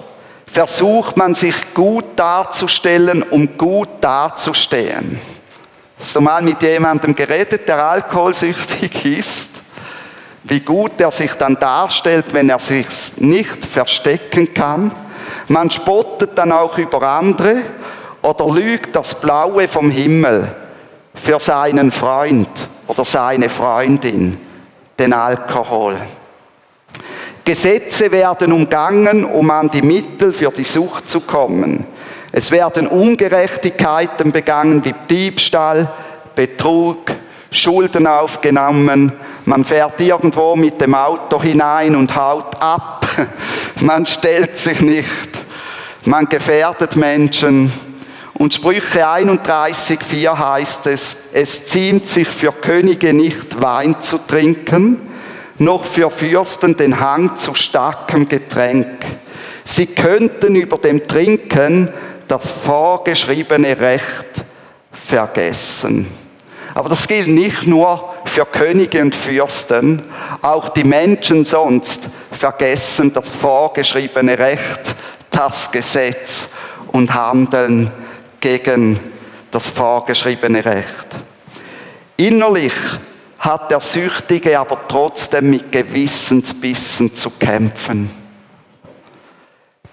versucht 0.46 1.18
man 1.18 1.34
sich 1.34 1.74
gut 1.74 2.06
darzustellen, 2.16 3.24
um 3.24 3.58
gut 3.58 3.90
dazustehen. 4.02 5.20
Hast 6.00 6.16
du 6.16 6.22
mal 6.22 6.44
mit 6.44 6.62
jemandem 6.62 7.16
geredet, 7.16 7.68
der 7.68 7.84
alkoholsüchtig 7.84 9.06
ist? 9.20 9.62
Wie 10.44 10.60
gut 10.60 11.02
er 11.02 11.12
sich 11.12 11.34
dann 11.34 11.60
darstellt, 11.60 12.26
wenn 12.34 12.52
er 12.52 12.60
sich 12.60 12.86
nicht 13.18 13.66
verstecken 13.66 14.54
kann. 14.54 14.92
Man 15.48 15.72
spottet 15.72 16.38
dann 16.38 16.52
auch 16.52 16.78
über 16.78 17.02
andere 17.02 17.64
oder 18.22 18.48
lügt 18.48 18.96
das 18.96 19.20
Blaue 19.20 19.68
vom 19.68 19.90
Himmel 19.90 20.56
für 21.16 21.40
seinen 21.40 21.92
Freund 21.92 22.48
oder 22.88 23.06
seine 23.06 23.50
Freundin, 23.50 24.38
den 24.98 25.14
Alkohol. 25.14 25.96
Gesetze 27.44 28.12
werden 28.12 28.52
umgangen, 28.52 29.24
um 29.24 29.50
an 29.52 29.70
die 29.70 29.82
Mittel 29.82 30.34
für 30.34 30.52
die 30.52 30.64
Sucht 30.64 31.10
zu 31.10 31.22
kommen. 31.22 31.86
Es 32.32 32.52
werden 32.52 32.88
Ungerechtigkeiten 32.88 34.32
begangen 34.32 34.84
wie 34.84 34.94
Diebstahl, 35.10 35.90
Betrug, 36.36 37.12
Schulden 37.50 38.06
aufgenommen, 38.06 39.14
man 39.46 39.64
fährt 39.64 40.02
irgendwo 40.02 40.58
mit 40.58 40.82
dem 40.82 40.94
Auto 40.94 41.42
hinein 41.42 41.96
und 41.96 42.14
haut 42.14 42.62
ab, 42.62 43.08
man 43.80 44.06
stellt 44.06 44.60
sich 44.60 44.82
nicht, 44.82 45.30
man 46.04 46.28
gefährdet 46.28 46.98
Menschen. 46.98 47.72
Und 48.38 48.54
Sprüche 48.54 49.08
31,4 49.08 50.38
heißt 50.38 50.86
es, 50.88 51.18
es 51.34 51.68
ziemt 51.68 52.08
sich 52.08 52.28
für 52.28 52.52
Könige 52.52 53.12
nicht 53.12 53.60
Wein 53.60 54.00
zu 54.00 54.20
trinken, 54.20 55.10
noch 55.58 55.84
für 55.84 56.12
Fürsten 56.12 56.78
den 56.78 57.00
Hang 57.00 57.36
zu 57.38 57.56
starkem 57.56 58.30
Getränk. 58.30 59.04
Sie 59.66 59.88
könnten 59.88 60.56
über 60.56 60.78
dem 60.78 61.08
Trinken 61.08 61.92
das 62.28 62.48
vorgeschriebene 62.48 63.80
Recht 63.80 64.44
vergessen. 64.92 66.06
Aber 66.76 66.90
das 66.90 67.08
gilt 67.08 67.30
nicht 67.30 67.66
nur 67.66 68.14
für 68.26 68.46
Könige 68.46 69.02
und 69.02 69.16
Fürsten, 69.16 70.04
auch 70.44 70.70
die 70.70 70.84
Menschen 70.84 71.44
sonst 71.44 72.08
vergessen 72.32 73.12
das 73.12 73.30
vorgeschriebene 73.30 74.38
Recht, 74.38 74.82
das 75.32 75.72
Gesetz 75.72 76.50
und 76.92 77.12
handeln 77.16 77.92
gegen 78.40 79.00
das 79.52 79.68
vorgeschriebene 79.68 80.64
Recht. 80.64 81.08
Innerlich 82.18 82.74
hat 83.40 83.72
der 83.72 83.80
Süchtige 83.80 84.60
aber 84.60 84.80
trotzdem 84.88 85.52
mit 85.52 85.72
Gewissensbissen 85.72 87.16
zu 87.16 87.30
kämpfen. 87.32 88.10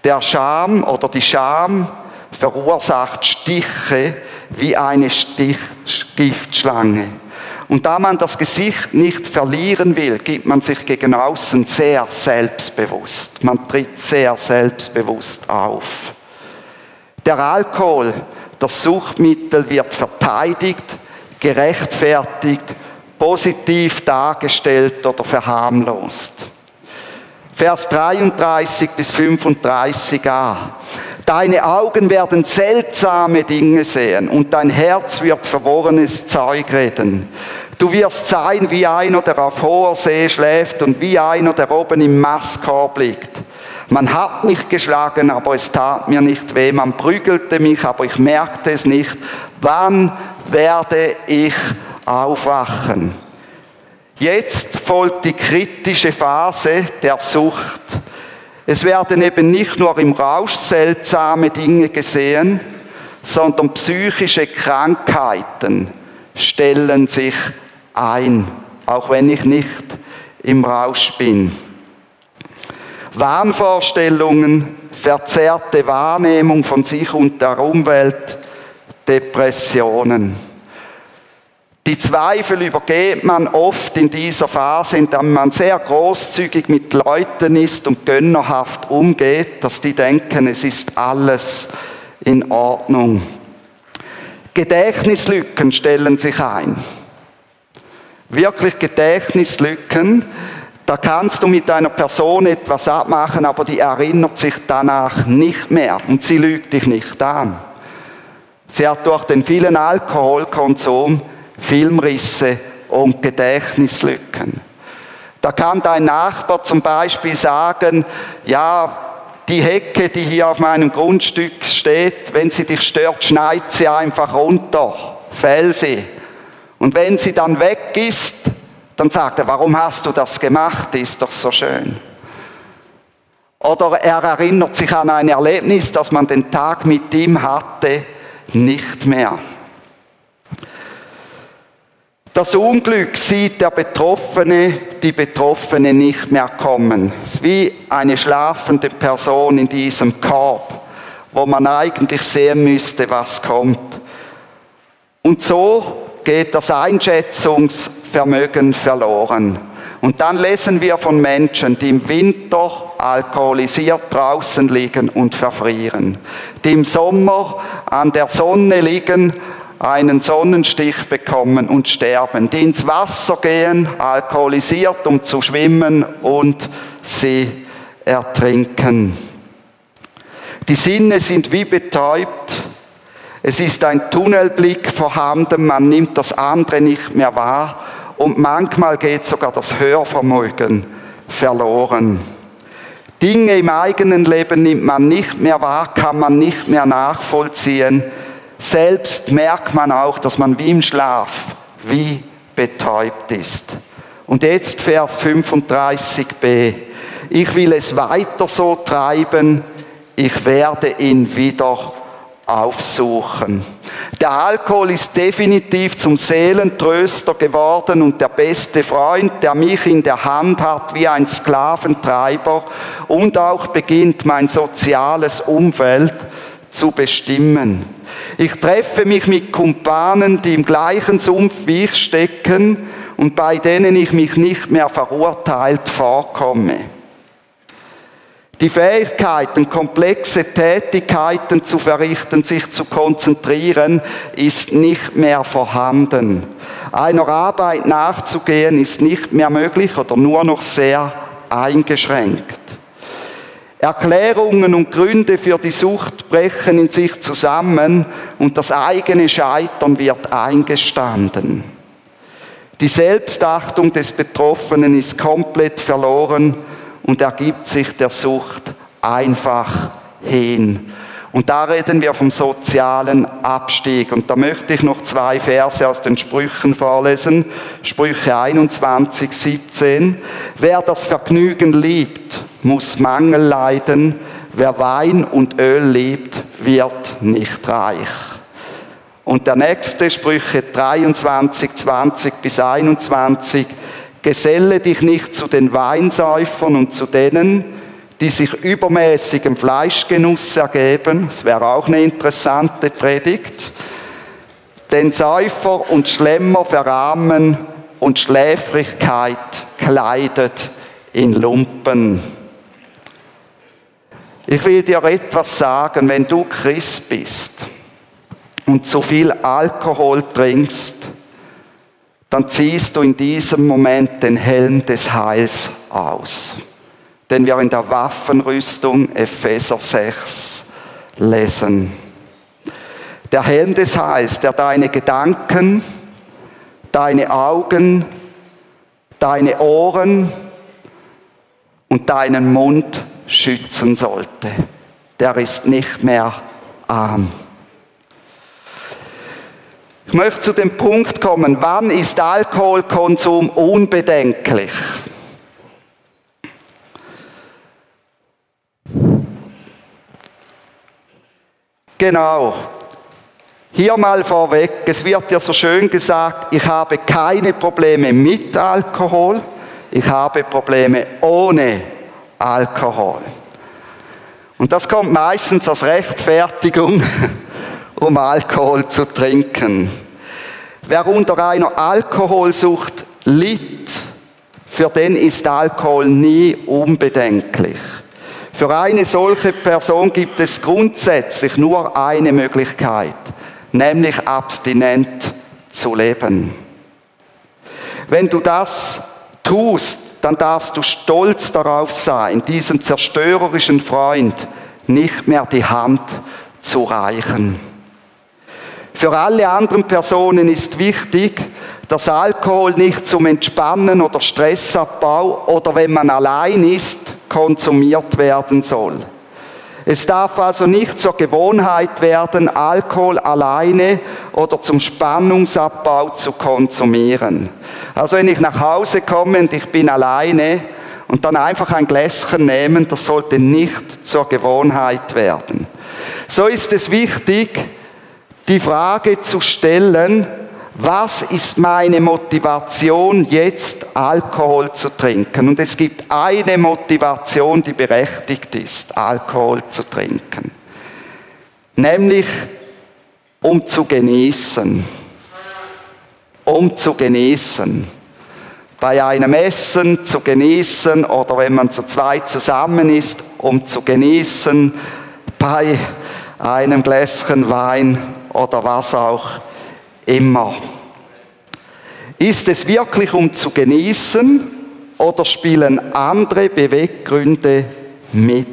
Der 0.02 0.20
Scham 0.20 0.84
oder 0.84 1.08
die 1.08 1.22
Scham 1.22 1.86
verursacht 2.30 3.24
Stiche 3.24 4.14
wie 4.50 4.76
eine 4.76 5.10
Stich 5.10 5.58
Giftschlange. 6.16 7.08
Und 7.68 7.86
da 7.86 7.98
man 7.98 8.18
das 8.18 8.36
Gesicht 8.36 8.92
nicht 8.92 9.26
verlieren 9.26 9.96
will, 9.96 10.18
gibt 10.18 10.46
man 10.46 10.60
sich 10.60 10.84
gegen 10.84 11.14
außen 11.14 11.64
sehr 11.64 12.06
selbstbewusst. 12.10 13.42
Man 13.42 13.66
tritt 13.68 13.98
sehr 13.98 14.36
selbstbewusst 14.36 15.48
auf. 15.48 16.12
Der 17.24 17.38
Alkohol, 17.38 18.12
das 18.58 18.82
Suchtmittel 18.82 19.68
wird 19.68 19.94
verteidigt, 19.94 20.84
gerechtfertigt, 21.40 22.74
positiv 23.18 24.04
dargestellt 24.04 25.06
oder 25.06 25.24
verharmlost. 25.24 26.32
Vers 27.54 27.88
33 27.88 28.90
bis 28.90 29.12
35a. 29.12 30.56
Deine 31.24 31.64
Augen 31.64 32.10
werden 32.10 32.44
seltsame 32.44 33.44
Dinge 33.44 33.84
sehen 33.84 34.28
und 34.28 34.52
dein 34.52 34.68
Herz 34.68 35.22
wird 35.22 35.46
verworrenes 35.46 36.26
Zeug 36.26 36.70
reden. 36.72 37.28
Du 37.78 37.90
wirst 37.92 38.26
sein 38.26 38.70
wie 38.70 38.86
einer, 38.86 39.22
der 39.22 39.38
auf 39.38 39.62
hoher 39.62 39.94
See 39.94 40.28
schläft 40.28 40.82
und 40.82 41.00
wie 41.00 41.18
einer, 41.18 41.54
der 41.54 41.70
oben 41.70 42.00
im 42.00 42.20
Mastkorb 42.20 42.98
liegt. 42.98 43.42
Man 43.90 44.12
hat 44.12 44.44
mich 44.44 44.68
geschlagen, 44.68 45.30
aber 45.30 45.54
es 45.54 45.70
tat 45.70 46.08
mir 46.08 46.20
nicht 46.20 46.54
weh. 46.54 46.72
Man 46.72 46.96
prügelte 46.96 47.60
mich, 47.60 47.84
aber 47.84 48.04
ich 48.04 48.18
merkte 48.18 48.72
es 48.72 48.86
nicht. 48.86 49.16
Wann 49.60 50.12
werde 50.46 51.16
ich 51.26 51.54
aufwachen? 52.04 53.12
Jetzt 54.18 54.78
folgt 54.78 55.24
die 55.24 55.32
kritische 55.32 56.12
Phase 56.12 56.86
der 57.02 57.18
Sucht. 57.18 57.80
Es 58.66 58.84
werden 58.84 59.20
eben 59.20 59.50
nicht 59.50 59.78
nur 59.78 59.98
im 59.98 60.12
Rausch 60.12 60.54
seltsame 60.54 61.50
Dinge 61.50 61.90
gesehen, 61.90 62.60
sondern 63.22 63.74
psychische 63.74 64.46
Krankheiten 64.46 65.90
stellen 66.34 67.08
sich 67.08 67.34
ein, 67.92 68.46
auch 68.86 69.10
wenn 69.10 69.28
ich 69.28 69.44
nicht 69.44 69.84
im 70.42 70.64
Rausch 70.64 71.12
bin. 71.18 71.52
Wahnvorstellungen, 73.14 74.76
verzerrte 74.92 75.86
Wahrnehmung 75.86 76.64
von 76.64 76.84
sich 76.84 77.12
und 77.14 77.40
der 77.40 77.58
Umwelt, 77.58 78.38
Depressionen. 79.06 80.34
Die 81.86 81.98
Zweifel 81.98 82.62
übergeht 82.62 83.24
man 83.24 83.46
oft 83.46 83.96
in 83.98 84.08
dieser 84.08 84.48
Phase, 84.48 84.96
in 84.96 85.10
der 85.10 85.22
man 85.22 85.50
sehr 85.50 85.78
großzügig 85.78 86.68
mit 86.68 86.94
Leuten 86.94 87.56
ist 87.56 87.86
und 87.86 88.06
gönnerhaft 88.06 88.90
umgeht, 88.90 89.62
dass 89.62 89.82
die 89.82 89.92
denken, 89.92 90.46
es 90.46 90.64
ist 90.64 90.96
alles 90.96 91.68
in 92.20 92.50
Ordnung. 92.50 93.20
Gedächtnislücken 94.54 95.72
stellen 95.72 96.16
sich 96.16 96.40
ein. 96.40 96.74
Wirklich 98.30 98.78
Gedächtnislücken. 98.78 100.24
Da 100.86 100.98
kannst 100.98 101.42
du 101.42 101.46
mit 101.46 101.70
einer 101.70 101.88
Person 101.88 102.46
etwas 102.46 102.88
abmachen, 102.88 103.46
aber 103.46 103.64
die 103.64 103.78
erinnert 103.78 104.36
sich 104.36 104.54
danach 104.66 105.24
nicht 105.26 105.70
mehr 105.70 105.98
und 106.08 106.22
sie 106.22 106.36
lügt 106.36 106.72
dich 106.72 106.86
nicht 106.86 107.22
an. 107.22 107.56
Sie 108.68 108.86
hat 108.86 109.06
durch 109.06 109.24
den 109.24 109.44
vielen 109.44 109.76
Alkoholkonsum 109.76 111.22
Filmrisse 111.58 112.58
und 112.88 113.22
Gedächtnislücken. 113.22 114.60
Da 115.40 115.52
kann 115.52 115.80
dein 115.80 116.04
Nachbar 116.04 116.62
zum 116.64 116.82
Beispiel 116.82 117.36
sagen, 117.36 118.04
ja, 118.44 119.04
die 119.48 119.62
Hecke, 119.62 120.08
die 120.08 120.22
hier 120.22 120.48
auf 120.48 120.58
meinem 120.58 120.90
Grundstück 120.90 121.64
steht, 121.64 122.32
wenn 122.32 122.50
sie 122.50 122.64
dich 122.64 122.82
stört, 122.82 123.24
schneid 123.24 123.64
sie 123.68 123.88
einfach 123.88 124.34
runter, 124.34 125.18
fäll 125.30 125.72
sie. 125.72 126.02
Und 126.78 126.94
wenn 126.94 127.18
sie 127.18 127.32
dann 127.32 127.60
weg 127.60 127.92
ist, 127.94 128.43
dann 128.96 129.10
sagt 129.10 129.38
er, 129.38 129.46
warum 129.46 129.76
hast 129.78 130.06
du 130.06 130.12
das 130.12 130.38
gemacht? 130.38 130.88
Die 130.94 131.00
ist 131.00 131.20
doch 131.20 131.30
so 131.30 131.50
schön. 131.50 131.98
Oder 133.58 133.92
er 134.02 134.22
erinnert 134.22 134.76
sich 134.76 134.94
an 134.94 135.08
ein 135.10 135.28
Erlebnis, 135.28 135.90
das 135.90 136.12
man 136.12 136.26
den 136.26 136.50
Tag 136.50 136.84
mit 136.84 137.12
ihm 137.14 137.40
hatte, 137.40 138.04
nicht 138.52 139.06
mehr. 139.06 139.38
Das 142.34 142.54
Unglück 142.54 143.16
sieht 143.16 143.60
der 143.60 143.70
Betroffene, 143.70 144.80
die 145.02 145.12
Betroffene 145.12 145.94
nicht 145.94 146.32
mehr 146.32 146.48
kommen. 146.48 147.12
Es 147.22 147.34
ist 147.34 147.42
wie 147.44 147.72
eine 147.88 148.16
schlafende 148.16 148.88
Person 148.88 149.56
in 149.56 149.68
diesem 149.68 150.20
Korb, 150.20 150.80
wo 151.30 151.46
man 151.46 151.66
eigentlich 151.66 152.22
sehen 152.22 152.64
müsste, 152.64 153.08
was 153.08 153.40
kommt. 153.40 154.00
Und 155.22 155.42
so 155.42 156.10
geht 156.24 156.54
das 156.54 156.70
Einschätzungsvermögen 158.14 158.72
verloren. 158.72 159.58
Und 160.00 160.20
dann 160.20 160.36
lesen 160.36 160.80
wir 160.80 160.98
von 160.98 161.20
Menschen, 161.20 161.78
die 161.78 161.88
im 161.88 162.08
Winter 162.08 162.92
alkoholisiert 162.98 164.02
draußen 164.10 164.68
liegen 164.68 165.08
und 165.08 165.34
verfrieren, 165.34 166.18
die 166.64 166.72
im 166.72 166.84
Sommer 166.84 167.62
an 167.86 168.12
der 168.12 168.28
Sonne 168.28 168.80
liegen, 168.80 169.32
einen 169.78 170.20
Sonnenstich 170.20 171.08
bekommen 171.08 171.68
und 171.68 171.88
sterben, 171.88 172.48
die 172.48 172.62
ins 172.62 172.86
Wasser 172.86 173.38
gehen, 173.40 173.88
alkoholisiert, 173.98 175.06
um 175.06 175.22
zu 175.22 175.42
schwimmen 175.42 176.04
und 176.22 176.68
sie 177.02 177.50
ertrinken. 178.04 179.16
Die 180.68 180.76
Sinne 180.76 181.20
sind 181.20 181.50
wie 181.52 181.64
betäubt. 181.64 182.62
Es 183.42 183.60
ist 183.60 183.84
ein 183.84 184.10
Tunnelblick 184.10 184.90
vorhanden, 184.90 185.66
man 185.66 185.88
nimmt 185.88 186.16
das 186.16 186.32
andere 186.32 186.80
nicht 186.80 187.14
mehr 187.14 187.34
wahr 187.34 187.84
und 188.16 188.38
manchmal 188.38 188.96
geht 188.96 189.26
sogar 189.26 189.52
das 189.52 189.78
Hörvermögen 189.78 190.84
verloren. 191.28 192.20
Dinge 193.20 193.56
im 193.56 193.68
eigenen 193.68 194.24
Leben 194.24 194.62
nimmt 194.62 194.84
man 194.84 195.08
nicht 195.08 195.40
mehr 195.40 195.60
wahr, 195.60 195.94
kann 195.94 196.18
man 196.18 196.38
nicht 196.38 196.68
mehr 196.68 196.86
nachvollziehen. 196.86 198.02
Selbst 198.58 199.32
merkt 199.32 199.74
man 199.74 199.90
auch, 199.92 200.18
dass 200.18 200.38
man 200.38 200.58
wie 200.58 200.70
im 200.70 200.82
Schlaf, 200.82 201.30
wie 201.82 202.22
betäubt 202.54 203.32
ist. 203.32 203.76
Und 204.26 204.42
jetzt 204.42 204.80
Vers 204.80 205.18
35b. 205.18 206.74
Ich 207.30 207.54
will 207.54 207.72
es 207.72 207.96
weiter 207.96 208.46
so 208.46 208.76
treiben, 208.76 209.62
ich 210.16 210.44
werde 210.44 210.94
ihn 210.98 211.34
wieder 211.34 211.92
aufsuchen. 212.46 213.64
Der 214.20 214.30
Alkohol 214.30 214.90
ist 214.90 215.16
definitiv 215.16 215.96
zum 215.96 216.16
Seelentröster 216.16 217.34
geworden 217.34 218.02
und 218.02 218.20
der 218.20 218.28
beste 218.28 218.82
Freund, 218.82 219.32
der 219.42 219.54
mich 219.54 219.86
in 219.86 220.02
der 220.02 220.24
Hand 220.24 220.60
hat 220.60 220.94
wie 220.94 221.08
ein 221.08 221.26
Sklaventreiber 221.26 222.64
und 223.08 223.38
auch 223.38 223.68
beginnt 223.68 224.24
mein 224.24 224.48
soziales 224.48 225.40
Umfeld 225.40 226.14
zu 226.70 226.90
bestimmen. 226.90 227.84
Ich 228.36 228.52
treffe 228.60 229.04
mich 229.04 229.26
mit 229.26 229.52
Kumpanen, 229.52 230.42
die 230.42 230.54
im 230.54 230.64
gleichen 230.64 231.20
Sumpf 231.20 231.66
wie 231.66 231.84
ich 231.84 231.94
stecken 231.94 232.88
und 233.16 233.36
bei 233.36 233.58
denen 233.58 233.96
ich 233.96 234.12
mich 234.12 234.36
nicht 234.36 234.70
mehr 234.70 234.88
verurteilt 234.88 235.88
vorkomme. 235.88 236.93
Die 238.64 238.70
Fähigkeiten, 238.70 239.68
komplexe 239.68 240.42
Tätigkeiten 240.42 241.62
zu 241.64 241.78
verrichten, 241.78 242.42
sich 242.42 242.72
zu 242.72 242.86
konzentrieren, 242.86 244.00
ist 244.36 244.72
nicht 244.72 245.14
mehr 245.16 245.44
vorhanden. 245.44 246.42
Einer 246.90 247.28
Arbeit 247.28 247.84
nachzugehen 247.84 248.80
ist 248.80 249.02
nicht 249.02 249.34
mehr 249.34 249.50
möglich 249.50 249.98
oder 249.98 250.16
nur 250.16 250.44
noch 250.44 250.62
sehr 250.62 251.12
eingeschränkt. 251.50 252.58
Erklärungen 253.80 254.74
und 254.74 254.90
Gründe 254.90 255.36
für 255.36 255.58
die 255.58 255.70
Sucht 255.70 256.30
brechen 256.30 256.78
in 256.78 256.88
sich 256.88 257.20
zusammen 257.20 258.06
und 258.38 258.56
das 258.56 258.72
eigene 258.72 259.28
Scheitern 259.28 259.98
wird 259.98 260.32
eingestanden. 260.32 261.64
Die 262.80 262.88
Selbstachtung 262.88 263.92
des 263.92 264.10
Betroffenen 264.10 264.98
ist 264.98 265.18
komplett 265.18 265.80
verloren 265.80 266.54
und 267.04 267.20
ergibt 267.20 267.66
sich 267.66 267.96
der 267.96 268.10
Sucht 268.10 268.72
einfach 269.00 269.90
hin. 270.22 270.92
Und 271.34 271.50
da 271.50 271.64
reden 271.64 272.00
wir 272.00 272.14
vom 272.14 272.30
sozialen 272.30 273.26
Abstieg. 273.42 274.12
Und 274.12 274.30
da 274.30 274.36
möchte 274.36 274.72
ich 274.72 274.84
noch 274.84 275.02
zwei 275.02 275.40
Verse 275.40 275.86
aus 275.86 276.00
den 276.00 276.16
Sprüchen 276.16 276.76
vorlesen. 276.76 277.46
Sprüche 277.82 278.36
21, 278.36 279.32
17. 279.32 280.22
Wer 280.58 280.80
das 280.80 281.04
Vergnügen 281.04 281.72
liebt, 281.72 282.40
muss 282.62 283.00
Mangel 283.00 283.42
leiden. 283.42 284.20
Wer 284.52 284.78
Wein 284.78 285.24
und 285.24 285.60
Öl 285.60 285.82
liebt, 285.84 286.40
wird 286.60 287.20
nicht 287.20 287.68
reich. 287.68 288.08
Und 289.24 289.48
der 289.48 289.56
nächste 289.56 290.12
Sprüche 290.12 290.62
23, 290.62 291.74
20 291.74 292.34
bis 292.42 292.60
21. 292.60 293.66
Geselle 294.24 294.80
dich 294.80 295.02
nicht 295.02 295.34
zu 295.34 295.48
den 295.48 295.74
Weinsäufern 295.74 296.76
und 296.76 296.94
zu 296.94 297.04
denen, 297.04 297.62
die 298.22 298.30
sich 298.30 298.54
übermäßigem 298.54 299.54
Fleischgenuss 299.54 300.56
ergeben. 300.56 301.26
Das 301.28 301.44
wäre 301.44 301.66
auch 301.66 301.88
eine 301.88 302.00
interessante 302.00 302.88
Predigt. 302.88 303.70
Denn 304.90 305.12
Säufer 305.12 305.90
und 305.90 306.08
Schlemmer 306.08 306.64
verarmen 306.64 307.58
und 308.00 308.18
Schläfrigkeit 308.18 309.36
kleidet 309.76 310.70
in 311.12 311.34
Lumpen. 311.34 312.18
Ich 314.46 314.64
will 314.64 314.82
dir 314.82 315.04
etwas 315.04 315.58
sagen, 315.58 316.08
wenn 316.08 316.26
du 316.26 316.44
Christ 316.44 317.10
bist 317.10 317.66
und 318.64 318.86
zu 318.86 319.02
viel 319.02 319.30
Alkohol 319.32 320.22
trinkst, 320.32 321.03
dann 322.34 322.48
ziehst 322.48 322.96
du 322.96 323.02
in 323.02 323.16
diesem 323.16 323.64
Moment 323.68 324.20
den 324.20 324.36
Helm 324.36 324.84
des 324.84 325.12
Heils 325.12 325.70
aus. 325.88 326.56
Den 327.30 327.46
wir 327.46 327.60
in 327.60 327.70
der 327.70 327.88
Waffenrüstung 327.88 329.14
Epheser 329.14 329.78
6 329.78 330.64
lesen. 331.18 331.92
Der 333.30 333.44
Helm 333.44 333.72
des 333.74 333.96
Heils, 333.96 334.40
der 334.40 334.52
deine 334.52 334.88
Gedanken, 334.88 335.80
deine 336.90 337.30
Augen, 337.30 338.04
deine 339.20 339.60
Ohren 339.60 340.28
und 341.88 342.10
deinen 342.10 342.52
Mund 342.52 343.00
schützen 343.28 343.94
sollte. 343.94 344.50
Der 345.20 345.36
ist 345.36 345.66
nicht 345.66 346.02
mehr 346.02 346.34
an. 346.88 347.30
Ich 350.14 350.20
möchte 350.20 350.40
zu 350.42 350.52
dem 350.52 350.76
Punkt 350.76 351.20
kommen, 351.20 351.56
wann 351.58 351.90
ist 351.90 352.20
Alkoholkonsum 352.20 353.48
unbedenklich? 353.48 354.70
Genau. 361.98 362.54
Hier 363.72 363.96
mal 363.96 364.22
vorweg, 364.22 364.70
es 364.86 365.04
wird 365.04 365.32
ja 365.32 365.40
so 365.40 365.52
schön 365.52 365.90
gesagt, 365.90 366.54
ich 366.54 366.64
habe 366.64 366.98
keine 366.98 367.52
Probleme 367.52 368.12
mit 368.12 368.56
Alkohol, 368.56 369.42
ich 369.90 370.06
habe 370.08 370.44
Probleme 370.44 371.08
ohne 371.22 371.82
Alkohol. 372.38 373.18
Und 374.58 374.70
das 374.70 374.88
kommt 374.88 375.12
meistens 375.12 375.68
als 375.68 375.82
Rechtfertigung 375.82 377.02
um 378.00 378.16
Alkohol 378.16 378.88
zu 378.88 379.04
trinken. 379.04 379.90
Wer 380.82 381.06
unter 381.06 381.38
einer 381.38 381.78
Alkoholsucht 381.78 383.04
litt, 383.24 383.90
für 384.66 384.88
den 384.88 385.16
ist 385.16 385.46
Alkohol 385.46 386.06
nie 386.06 386.56
unbedenklich. 386.66 387.78
Für 388.52 388.76
eine 388.76 389.04
solche 389.04 389.52
Person 389.52 390.12
gibt 390.12 390.38
es 390.40 390.60
grundsätzlich 390.60 391.56
nur 391.56 391.96
eine 391.96 392.32
Möglichkeit, 392.32 393.14
nämlich 393.72 394.28
abstinent 394.28 395.32
zu 395.72 395.94
leben. 395.94 396.54
Wenn 398.08 398.28
du 398.28 398.40
das 398.40 399.00
tust, 399.42 399.98
dann 400.22 400.36
darfst 400.36 400.76
du 400.76 400.82
stolz 400.82 401.52
darauf 401.52 401.92
sein, 401.92 402.42
diesem 402.46 402.80
zerstörerischen 402.80 403.80
Freund 403.80 404.34
nicht 404.86 405.26
mehr 405.28 405.46
die 405.46 405.64
Hand 405.64 406.02
zu 406.62 406.84
reichen. 406.84 407.73
Für 408.94 409.16
alle 409.16 409.48
anderen 409.48 409.84
Personen 409.84 410.48
ist 410.48 410.78
wichtig, 410.78 411.42
dass 411.88 412.08
Alkohol 412.08 412.72
nicht 412.72 413.06
zum 413.06 413.26
Entspannen 413.26 414.00
oder 414.00 414.20
Stressabbau 414.20 415.46
oder 415.48 415.74
wenn 415.74 415.92
man 415.92 416.08
allein 416.08 416.64
ist, 416.64 417.12
konsumiert 417.28 418.16
werden 418.16 418.62
soll. 418.62 419.00
Es 419.84 420.06
darf 420.06 420.38
also 420.38 420.66
nicht 420.66 420.98
zur 420.98 421.14
Gewohnheit 421.14 422.00
werden, 422.00 422.48
Alkohol 422.48 423.18
alleine 423.18 424.00
oder 424.32 424.62
zum 424.62 424.80
Spannungsabbau 424.80 426.10
zu 426.10 426.32
konsumieren. 426.32 427.50
Also 427.94 428.16
wenn 428.16 428.28
ich 428.28 428.40
nach 428.40 428.58
Hause 428.58 429.02
komme 429.02 429.40
und 429.40 429.52
ich 429.52 429.66
bin 429.68 429.90
alleine 429.90 430.62
und 431.08 431.22
dann 431.22 431.36
einfach 431.36 431.70
ein 431.72 431.86
Gläschen 431.86 432.46
nehmen, 432.46 432.88
das 432.88 433.04
sollte 433.04 433.38
nicht 433.38 434.06
zur 434.06 434.26
Gewohnheit 434.26 435.14
werden. 435.14 435.66
So 436.28 436.46
ist 436.46 436.72
es 436.72 436.90
wichtig, 436.90 437.60
die 438.48 438.60
Frage 438.60 439.20
zu 439.20 439.40
stellen, 439.40 440.26
was 440.74 441.22
ist 441.22 441.56
meine 441.56 442.00
Motivation, 442.00 443.26
jetzt 443.30 443.96
Alkohol 443.96 444.72
zu 444.72 444.90
trinken? 444.90 445.48
Und 445.48 445.60
es 445.60 445.76
gibt 445.76 446.04
eine 446.10 446.58
Motivation, 446.58 447.62
die 447.62 447.72
berechtigt 447.72 448.54
ist, 448.56 448.96
Alkohol 448.96 449.62
zu 449.70 449.84
trinken. 449.84 450.50
Nämlich, 451.76 452.26
um 453.40 453.64
zu 453.64 453.84
genießen. 453.84 454.84
Um 456.44 456.76
zu 456.76 456.94
genießen. 456.94 457.86
bei 458.84 459.02
einem 459.02 459.32
Essen 459.32 460.04
zu 460.04 460.20
genießen 460.20 461.06
oder 461.06 461.38
wenn 461.38 461.54
man 461.54 461.70
zu 461.70 461.84
zweit 461.84 462.28
zusammen 462.28 462.90
ist, 462.90 463.24
um 463.38 463.64
zu 463.64 463.80
genießen, 463.80 464.74
bei 465.38 465.78
einem 466.38 466.82
Gläschen 466.82 467.48
Wein 467.48 468.13
oder 468.34 468.62
was 468.62 468.94
auch 468.94 469.24
immer. 470.04 470.54
Ist 472.18 472.48
es 472.48 472.66
wirklich 472.66 473.12
um 473.14 473.32
zu 473.32 473.50
genießen 473.50 474.50
oder 474.98 475.24
spielen 475.24 475.94
andere 475.94 476.48
Beweggründe 476.48 477.64
mit? 478.12 478.46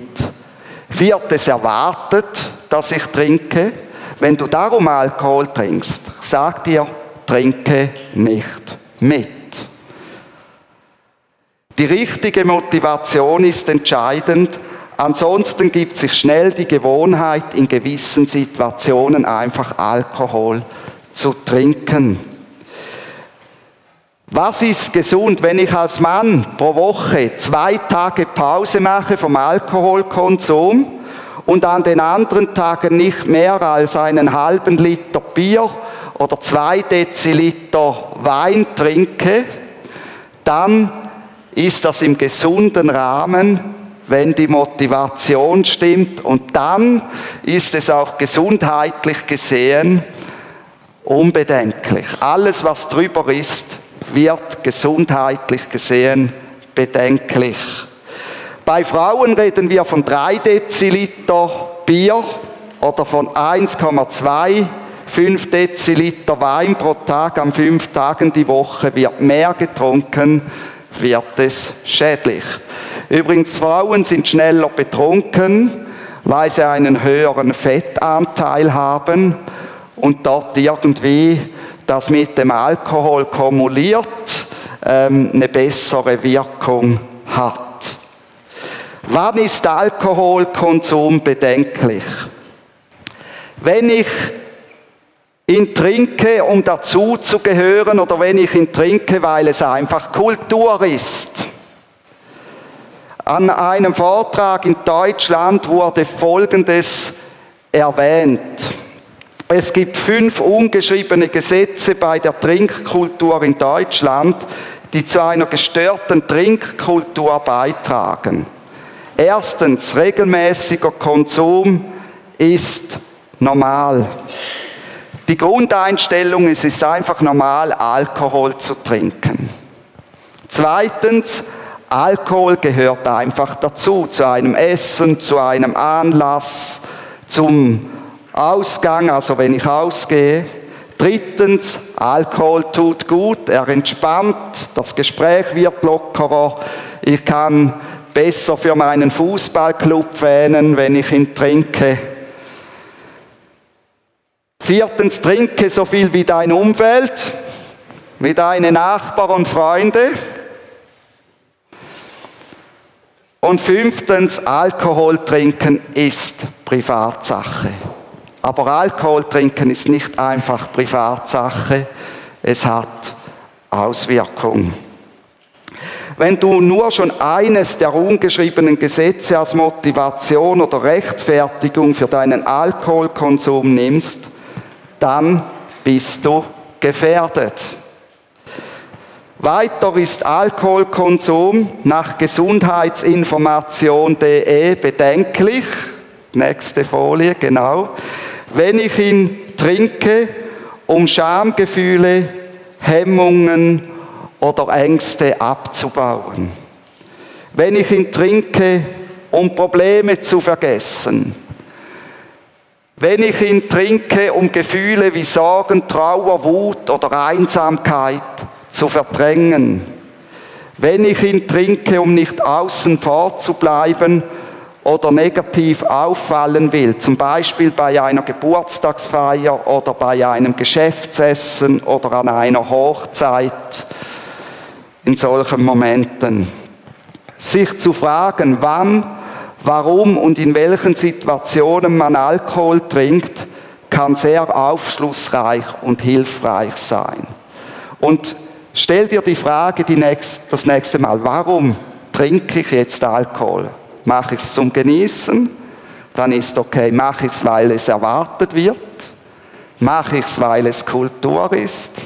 Wird 0.89 1.31
es 1.31 1.47
erwartet, 1.47 2.49
dass 2.69 2.91
ich 2.91 3.03
trinke? 3.05 3.71
Wenn 4.19 4.37
du 4.37 4.47
darum 4.47 4.87
Alkohol 4.87 5.47
trinkst, 5.47 6.03
sag 6.21 6.63
dir, 6.63 6.87
trinke 7.25 7.89
nicht 8.13 8.77
mit. 8.99 9.27
Die 11.77 11.85
richtige 11.85 12.45
Motivation 12.45 13.43
ist 13.43 13.67
entscheidend, 13.69 14.59
ansonsten 15.01 15.71
gibt 15.71 15.97
sich 15.97 16.13
schnell 16.13 16.51
die 16.51 16.67
Gewohnheit, 16.67 17.55
in 17.55 17.67
gewissen 17.67 18.27
Situationen 18.27 19.25
einfach 19.25 19.77
Alkohol 19.77 20.61
zu 21.11 21.33
trinken. 21.33 22.19
Was 24.27 24.61
ist 24.61 24.93
gesund, 24.93 25.41
wenn 25.41 25.59
ich 25.59 25.73
als 25.73 25.99
Mann 25.99 26.45
pro 26.57 26.75
Woche 26.75 27.31
zwei 27.37 27.77
Tage 27.77 28.25
Pause 28.25 28.79
mache 28.79 29.17
vom 29.17 29.35
Alkoholkonsum 29.35 30.89
und 31.45 31.65
an 31.65 31.83
den 31.83 31.99
anderen 31.99 32.53
Tagen 32.53 32.95
nicht 32.95 33.25
mehr 33.25 33.61
als 33.61 33.97
einen 33.97 34.31
halben 34.31 34.77
Liter 34.77 35.19
Bier 35.19 35.69
oder 36.13 36.39
zwei 36.39 36.81
Deziliter 36.83 38.13
Wein 38.21 38.65
trinke, 38.75 39.45
dann 40.43 40.91
ist 41.53 41.83
das 41.83 42.01
im 42.03 42.17
gesunden 42.17 42.89
Rahmen, 42.89 43.80
wenn 44.11 44.33
die 44.33 44.47
Motivation 44.47 45.65
stimmt. 45.65 46.23
Und 46.23 46.55
dann 46.55 47.01
ist 47.43 47.73
es 47.73 47.89
auch 47.89 48.17
gesundheitlich 48.17 49.25
gesehen 49.25 50.03
unbedenklich. 51.03 52.05
Alles, 52.19 52.63
was 52.63 52.87
drüber 52.87 53.31
ist, 53.33 53.77
wird 54.13 54.63
gesundheitlich 54.63 55.69
gesehen 55.69 56.31
bedenklich. 56.75 57.57
Bei 58.63 58.83
Frauen 58.83 59.33
reden 59.33 59.69
wir 59.69 59.83
von 59.83 60.03
3 60.03 60.37
Deziliter 60.37 61.71
Bier 61.85 62.23
oder 62.79 63.05
von 63.05 63.27
1,2 63.27 64.65
5 65.07 65.51
Deziliter 65.51 66.39
Wein 66.39 66.75
pro 66.75 66.93
Tag 66.93 67.37
an 67.37 67.51
fünf 67.51 67.89
Tagen 67.89 68.31
die 68.31 68.47
Woche 68.47 68.95
wird 68.95 69.19
mehr 69.19 69.53
getrunken 69.53 70.41
wird 70.99 71.37
es 71.37 71.73
schädlich. 71.83 72.43
Übrigens, 73.11 73.57
Frauen 73.57 74.05
sind 74.05 74.25
schneller 74.25 74.69
betrunken, 74.69 75.69
weil 76.23 76.49
sie 76.49 76.65
einen 76.65 77.03
höheren 77.03 77.53
Fettanteil 77.53 78.73
haben 78.73 79.35
und 79.97 80.25
dort 80.25 80.55
irgendwie 80.55 81.37
das 81.85 82.09
mit 82.09 82.37
dem 82.37 82.51
Alkohol 82.51 83.25
kumuliert 83.25 84.07
ähm, 84.85 85.29
eine 85.33 85.49
bessere 85.49 86.23
Wirkung 86.23 87.01
hat. 87.25 87.89
Wann 89.01 89.37
ist 89.39 89.67
Alkoholkonsum 89.67 91.21
bedenklich? 91.21 92.05
Wenn 93.57 93.89
ich 93.89 94.07
ihn 95.47 95.75
trinke, 95.75 96.45
um 96.45 96.63
dazu 96.63 97.17
zu 97.17 97.39
gehören, 97.39 97.99
oder 97.99 98.17
wenn 98.21 98.37
ich 98.37 98.55
ihn 98.55 98.71
trinke, 98.71 99.21
weil 99.21 99.49
es 99.49 99.61
einfach 99.61 100.13
Kultur 100.13 100.81
ist. 100.85 101.43
An 103.31 103.49
einem 103.49 103.95
Vortrag 103.95 104.65
in 104.65 104.75
Deutschland 104.83 105.65
wurde 105.69 106.03
Folgendes 106.03 107.13
erwähnt. 107.71 108.59
Es 109.47 109.71
gibt 109.71 109.95
fünf 109.95 110.41
ungeschriebene 110.41 111.29
Gesetze 111.29 111.95
bei 111.95 112.19
der 112.19 112.37
Trinkkultur 112.37 113.41
in 113.43 113.57
Deutschland, 113.57 114.35
die 114.91 115.05
zu 115.05 115.23
einer 115.23 115.45
gestörten 115.45 116.27
Trinkkultur 116.27 117.39
beitragen. 117.39 118.45
Erstens, 119.15 119.95
regelmäßiger 119.95 120.91
Konsum 120.91 121.85
ist 122.37 122.97
normal. 123.39 124.07
Die 125.29 125.37
Grundeinstellung 125.37 126.49
ist, 126.49 126.65
es 126.65 126.73
ist 126.73 126.83
einfach 126.83 127.21
normal, 127.21 127.71
Alkohol 127.71 128.57
zu 128.57 128.75
trinken. 128.75 129.49
Zweitens, 130.49 131.45
Alkohol 131.91 132.55
gehört 132.55 133.05
einfach 133.05 133.55
dazu, 133.55 134.07
zu 134.09 134.25
einem 134.25 134.55
Essen, 134.55 135.19
zu 135.19 135.37
einem 135.37 135.75
Anlass, 135.75 136.79
zum 137.27 137.91
Ausgang, 138.31 139.09
also 139.09 139.37
wenn 139.37 139.53
ich 139.53 139.65
ausgehe. 139.65 140.45
Drittens, 140.97 141.97
Alkohol 141.97 142.63
tut 142.71 143.09
gut, 143.09 143.49
er 143.49 143.67
entspannt, 143.67 144.69
das 144.73 144.95
Gespräch 144.95 145.53
wird 145.53 145.83
lockerer, 145.83 146.61
ich 147.01 147.25
kann 147.25 147.73
besser 148.13 148.55
für 148.55 148.75
meinen 148.75 149.11
Fußballclub 149.11 150.21
wähnen, 150.21 150.77
wenn 150.77 150.95
ich 150.95 151.11
ihn 151.11 151.35
trinke. 151.35 151.97
Viertens, 154.63 155.19
trinke 155.19 155.69
so 155.69 155.83
viel 155.83 156.13
wie 156.13 156.23
dein 156.23 156.53
Umfeld, 156.53 157.11
wie 158.19 158.33
deine 158.33 158.71
Nachbarn 158.71 159.31
und 159.31 159.47
Freunde. 159.49 160.11
Und 163.43 163.59
fünftens, 163.59 164.45
Alkohol 164.45 165.17
trinken 165.25 165.81
ist 165.95 166.35
Privatsache. 166.63 167.69
Aber 168.43 168.67
Alkohol 168.67 169.23
trinken 169.23 169.71
ist 169.71 169.89
nicht 169.89 170.17
einfach 170.19 170.71
Privatsache, 170.71 171.87
es 172.43 172.63
hat 172.63 173.15
Auswirkungen. 173.71 174.71
Wenn 176.17 176.39
du 176.39 176.61
nur 176.61 176.91
schon 176.91 177.09
eines 177.19 177.79
der 177.79 177.95
ungeschriebenen 177.95 178.77
Gesetze 178.77 179.39
als 179.39 179.55
Motivation 179.55 180.61
oder 180.61 180.83
Rechtfertigung 180.83 181.95
für 181.95 182.05
deinen 182.05 182.45
Alkoholkonsum 182.45 183.73
nimmst, 183.73 184.19
dann 184.99 185.41
bist 185.83 186.23
du 186.23 186.45
gefährdet. 186.79 187.55
Weiter 189.43 189.97
ist 189.97 190.23
Alkoholkonsum 190.23 191.67
nach 191.83 192.19
gesundheitsinformation.de 192.19 194.75
bedenklich. 194.75 195.65
Nächste 196.33 196.85
Folie, 196.85 197.33
genau. 197.33 197.89
Wenn 198.53 198.77
ich 198.77 198.99
ihn 198.99 199.55
trinke, 199.57 200.27
um 200.85 201.07
Schamgefühle, 201.07 202.29
Hemmungen 202.79 203.89
oder 204.39 204.67
Ängste 204.75 205.41
abzubauen. 205.41 206.51
Wenn 207.53 207.75
ich 207.75 207.89
ihn 207.89 208.11
trinke, 208.11 208.85
um 209.31 209.55
Probleme 209.55 210.21
zu 210.21 210.39
vergessen 210.39 211.35
wenn 213.01 213.23
ich 213.23 213.41
ihn 213.41 213.67
trinke, 213.67 214.31
um 214.31 214.51
Gefühle 214.51 215.11
wie 215.15 215.23
Sorgen, 215.23 215.87
Trauer, 215.87 216.43
Wut 216.43 216.87
oder 216.87 217.25
Einsamkeit 217.25 218.21
zu 218.81 218.89
verdrängen. 218.89 219.79
Wenn 220.79 221.05
ich 221.05 221.21
ihn 221.21 221.47
trinke, 221.47 222.01
um 222.01 222.15
nicht 222.15 222.43
außen 222.43 222.97
vor 222.97 223.37
zu 223.37 223.53
bleiben 223.53 224.23
oder 224.83 225.11
negativ 225.11 225.83
auffallen 225.83 226.73
will, 226.73 226.97
zum 226.97 227.15
Beispiel 227.15 227.69
bei 227.69 228.01
einer 228.01 228.23
Geburtstagsfeier 228.23 229.67
oder 229.67 229.93
bei 229.93 230.27
einem 230.27 230.55
Geschäftsessen 230.55 231.81
oder 231.81 232.11
an 232.13 232.29
einer 232.29 232.67
Hochzeit, 232.71 233.85
in 235.03 235.15
solchen 235.15 235.63
Momenten. 235.63 236.47
Sich 237.37 237.77
zu 237.77 237.93
fragen, 237.93 238.57
wann 238.61 239.03
warum 239.63 240.17
und 240.17 240.39
in 240.39 240.55
welchen 240.55 240.95
Situationen 240.95 241.97
man 241.99 242.15
Alkohol 242.15 242.81
trinkt, 242.89 243.45
kann 243.91 244.15
sehr 244.15 244.57
aufschlussreich 244.57 245.65
und 245.83 246.01
hilfreich 246.01 246.73
sein. 246.73 247.27
Und 247.99 248.35
stell 248.73 249.07
dir 249.07 249.21
die 249.21 249.35
Frage 249.35 249.83
die 249.83 249.95
nächst, 249.95 250.43
das 250.49 250.65
nächste 250.65 250.99
Mal, 250.99 251.23
warum 251.23 251.75
trinke 252.11 252.59
ich 252.59 252.71
jetzt 252.71 253.03
Alkohol? 253.03 253.69
Mache 254.05 254.35
ich 254.35 254.41
es 254.41 254.53
zum 254.53 254.71
Genießen? 254.71 255.49
Dann 256.13 256.31
ist 256.31 256.57
okay. 256.57 256.91
Mache 256.91 257.27
ich 257.27 257.31
es, 257.31 257.45
weil 257.45 257.71
es 257.71 257.87
erwartet 257.87 258.53
wird? 258.53 258.79
Mache 259.79 260.17
ich 260.17 260.25
es, 260.25 260.39
weil 260.39 260.67
es 260.67 260.85
Kultur 260.85 261.51
ist? 261.53 262.01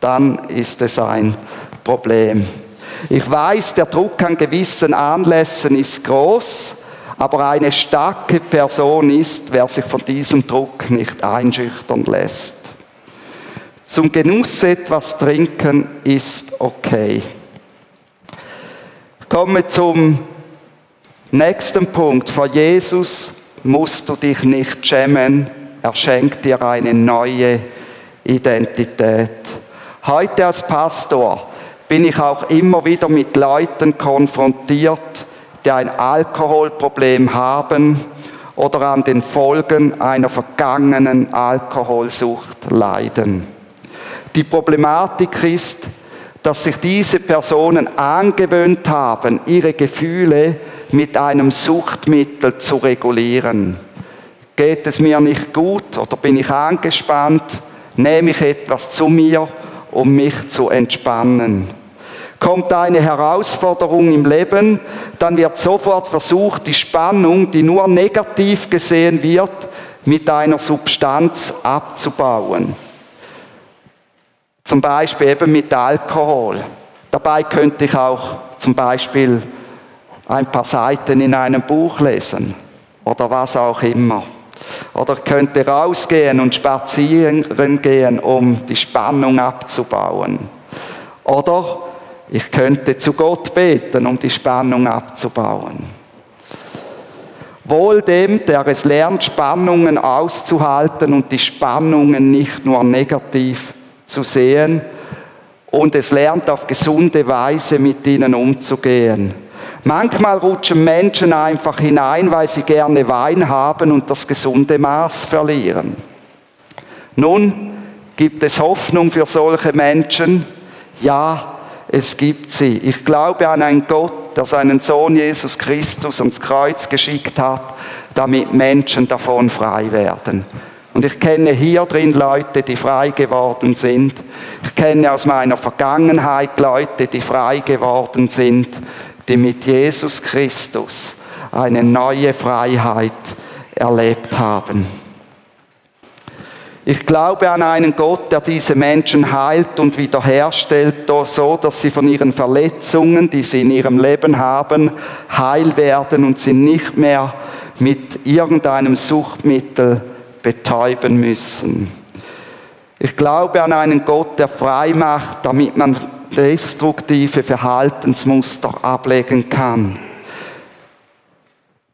Dann 0.00 0.36
ist 0.48 0.82
es 0.82 0.98
ein 0.98 1.36
Problem. 1.82 2.46
Ich 3.08 3.28
weiß, 3.28 3.74
der 3.74 3.86
Druck 3.86 4.22
an 4.22 4.36
gewissen 4.36 4.94
Anlässen 4.94 5.76
ist 5.76 6.04
groß, 6.04 6.74
aber 7.18 7.48
eine 7.48 7.72
starke 7.72 8.40
Person 8.40 9.10
ist, 9.10 9.52
wer 9.52 9.66
sich 9.68 9.84
von 9.84 10.00
diesem 10.00 10.46
Druck 10.46 10.90
nicht 10.90 11.22
einschüchtern 11.22 12.04
lässt. 12.04 12.61
Zum 13.92 14.10
Genuss 14.10 14.62
etwas 14.62 15.18
trinken 15.18 15.86
ist 16.04 16.58
okay. 16.62 17.20
Kommen 19.28 19.56
wir 19.56 19.68
zum 19.68 20.18
nächsten 21.30 21.86
Punkt. 21.88 22.30
Vor 22.30 22.46
Jesus 22.46 23.32
musst 23.62 24.08
du 24.08 24.16
dich 24.16 24.44
nicht 24.44 24.86
schämen. 24.86 25.46
Er 25.82 25.94
schenkt 25.94 26.42
dir 26.42 26.62
eine 26.62 26.94
neue 26.94 27.60
Identität. 28.24 29.28
Heute 30.06 30.46
als 30.46 30.66
Pastor 30.66 31.48
bin 31.86 32.06
ich 32.06 32.18
auch 32.18 32.48
immer 32.48 32.86
wieder 32.86 33.10
mit 33.10 33.36
Leuten 33.36 33.98
konfrontiert, 33.98 35.26
die 35.66 35.70
ein 35.70 35.90
Alkoholproblem 35.90 37.34
haben 37.34 38.00
oder 38.56 38.80
an 38.88 39.04
den 39.04 39.20
Folgen 39.20 40.00
einer 40.00 40.30
vergangenen 40.30 41.34
Alkoholsucht 41.34 42.70
leiden. 42.70 43.60
Die 44.34 44.44
Problematik 44.44 45.44
ist, 45.44 45.86
dass 46.42 46.64
sich 46.64 46.76
diese 46.76 47.20
Personen 47.20 47.88
angewöhnt 47.98 48.88
haben, 48.88 49.40
ihre 49.46 49.74
Gefühle 49.74 50.56
mit 50.90 51.16
einem 51.16 51.50
Suchtmittel 51.50 52.58
zu 52.58 52.76
regulieren. 52.76 53.76
Geht 54.56 54.86
es 54.86 55.00
mir 55.00 55.20
nicht 55.20 55.52
gut 55.52 55.96
oder 55.98 56.16
bin 56.16 56.36
ich 56.38 56.50
angespannt, 56.50 57.44
nehme 57.96 58.30
ich 58.30 58.40
etwas 58.40 58.90
zu 58.90 59.08
mir, 59.08 59.48
um 59.90 60.14
mich 60.14 60.48
zu 60.48 60.70
entspannen. 60.70 61.68
Kommt 62.38 62.72
eine 62.72 63.00
Herausforderung 63.00 64.12
im 64.12 64.24
Leben, 64.24 64.80
dann 65.18 65.36
wird 65.36 65.58
sofort 65.58 66.08
versucht, 66.08 66.66
die 66.66 66.74
Spannung, 66.74 67.50
die 67.50 67.62
nur 67.62 67.86
negativ 67.86 68.68
gesehen 68.68 69.22
wird, 69.22 69.68
mit 70.04 70.28
einer 70.28 70.58
Substanz 70.58 71.54
abzubauen. 71.62 72.74
Zum 74.64 74.80
Beispiel 74.80 75.28
eben 75.28 75.52
mit 75.52 75.72
Alkohol. 75.72 76.62
Dabei 77.10 77.42
könnte 77.42 77.84
ich 77.84 77.94
auch 77.94 78.36
zum 78.58 78.74
Beispiel 78.74 79.42
ein 80.28 80.46
paar 80.46 80.64
Seiten 80.64 81.20
in 81.20 81.34
einem 81.34 81.62
Buch 81.62 82.00
lesen 82.00 82.54
oder 83.04 83.30
was 83.30 83.56
auch 83.56 83.82
immer. 83.82 84.22
Oder 84.94 85.16
könnte 85.16 85.66
rausgehen 85.66 86.38
und 86.40 86.54
spazieren 86.54 87.82
gehen, 87.82 88.20
um 88.20 88.64
die 88.66 88.76
Spannung 88.76 89.38
abzubauen. 89.38 90.38
Oder 91.24 91.78
ich 92.28 92.50
könnte 92.50 92.96
zu 92.96 93.12
Gott 93.12 93.52
beten, 93.52 94.06
um 94.06 94.18
die 94.18 94.30
Spannung 94.30 94.86
abzubauen. 94.86 95.84
Wohl 97.64 98.02
dem, 98.02 98.44
der 98.46 98.66
es 98.68 98.84
lernt, 98.84 99.24
Spannungen 99.24 99.98
auszuhalten 99.98 101.12
und 101.12 101.30
die 101.30 101.38
Spannungen 101.38 102.30
nicht 102.30 102.64
nur 102.64 102.82
negativ 102.84 103.74
zu 104.12 104.22
sehen 104.22 104.82
und 105.70 105.94
es 105.94 106.10
lernt 106.10 106.48
auf 106.50 106.66
gesunde 106.66 107.26
Weise 107.26 107.78
mit 107.78 108.06
ihnen 108.06 108.34
umzugehen. 108.34 109.34
Manchmal 109.84 110.38
rutschen 110.38 110.84
Menschen 110.84 111.32
einfach 111.32 111.80
hinein, 111.80 112.30
weil 112.30 112.48
sie 112.48 112.62
gerne 112.62 113.08
Wein 113.08 113.48
haben 113.48 113.90
und 113.90 114.08
das 114.08 114.26
gesunde 114.26 114.78
Maß 114.78 115.24
verlieren. 115.24 115.96
Nun 117.16 117.72
gibt 118.16 118.42
es 118.42 118.60
Hoffnung 118.60 119.10
für 119.10 119.26
solche 119.26 119.72
Menschen? 119.72 120.46
Ja, 121.00 121.54
es 121.88 122.16
gibt 122.16 122.52
sie. 122.52 122.78
Ich 122.78 123.04
glaube 123.04 123.48
an 123.48 123.62
einen 123.62 123.86
Gott, 123.86 124.36
der 124.36 124.46
seinen 124.46 124.78
Sohn 124.78 125.16
Jesus 125.16 125.58
Christus 125.58 126.20
ans 126.20 126.40
Kreuz 126.40 126.88
geschickt 126.88 127.38
hat, 127.38 127.74
damit 128.14 128.54
Menschen 128.54 129.08
davon 129.08 129.50
frei 129.50 129.90
werden. 129.90 130.44
Und 130.94 131.04
ich 131.04 131.18
kenne 131.18 131.52
hier 131.52 131.86
drin 131.86 132.12
Leute, 132.12 132.62
die 132.62 132.76
frei 132.76 133.10
geworden 133.10 133.74
sind. 133.74 134.14
Ich 134.62 134.74
kenne 134.74 135.10
aus 135.10 135.24
meiner 135.24 135.56
Vergangenheit 135.56 136.60
Leute, 136.60 137.06
die 137.06 137.20
frei 137.20 137.60
geworden 137.60 138.28
sind, 138.28 138.68
die 139.26 139.36
mit 139.36 139.64
Jesus 139.64 140.20
Christus 140.20 141.14
eine 141.50 141.82
neue 141.82 142.34
Freiheit 142.34 143.12
erlebt 143.74 144.38
haben. 144.38 144.86
Ich 146.84 147.06
glaube 147.06 147.48
an 147.48 147.62
einen 147.62 147.94
Gott, 147.94 148.32
der 148.32 148.40
diese 148.40 148.74
Menschen 148.74 149.30
heilt 149.30 149.78
und 149.78 149.96
wiederherstellt, 149.96 151.08
so 151.24 151.56
dass 151.56 151.80
sie 151.80 151.92
von 151.92 152.08
ihren 152.08 152.32
Verletzungen, 152.32 153.30
die 153.30 153.44
sie 153.44 153.60
in 153.60 153.70
ihrem 153.70 154.00
Leben 154.00 154.36
haben, 154.36 154.90
heil 155.30 155.76
werden 155.76 156.24
und 156.24 156.40
sie 156.40 156.52
nicht 156.52 156.98
mehr 156.98 157.32
mit 157.78 158.26
irgendeinem 158.26 158.96
Suchtmittel 158.96 160.11
betäuben 160.42 161.18
müssen. 161.18 161.90
Ich 162.98 163.16
glaube 163.16 163.62
an 163.62 163.72
einen 163.72 164.04
Gott, 164.04 164.38
der 164.38 164.48
frei 164.48 164.92
macht, 164.94 165.44
damit 165.44 165.76
man 165.76 165.96
destruktive 166.36 167.42
Verhaltensmuster 167.42 168.72
ablegen 168.82 169.48
kann. 169.48 169.98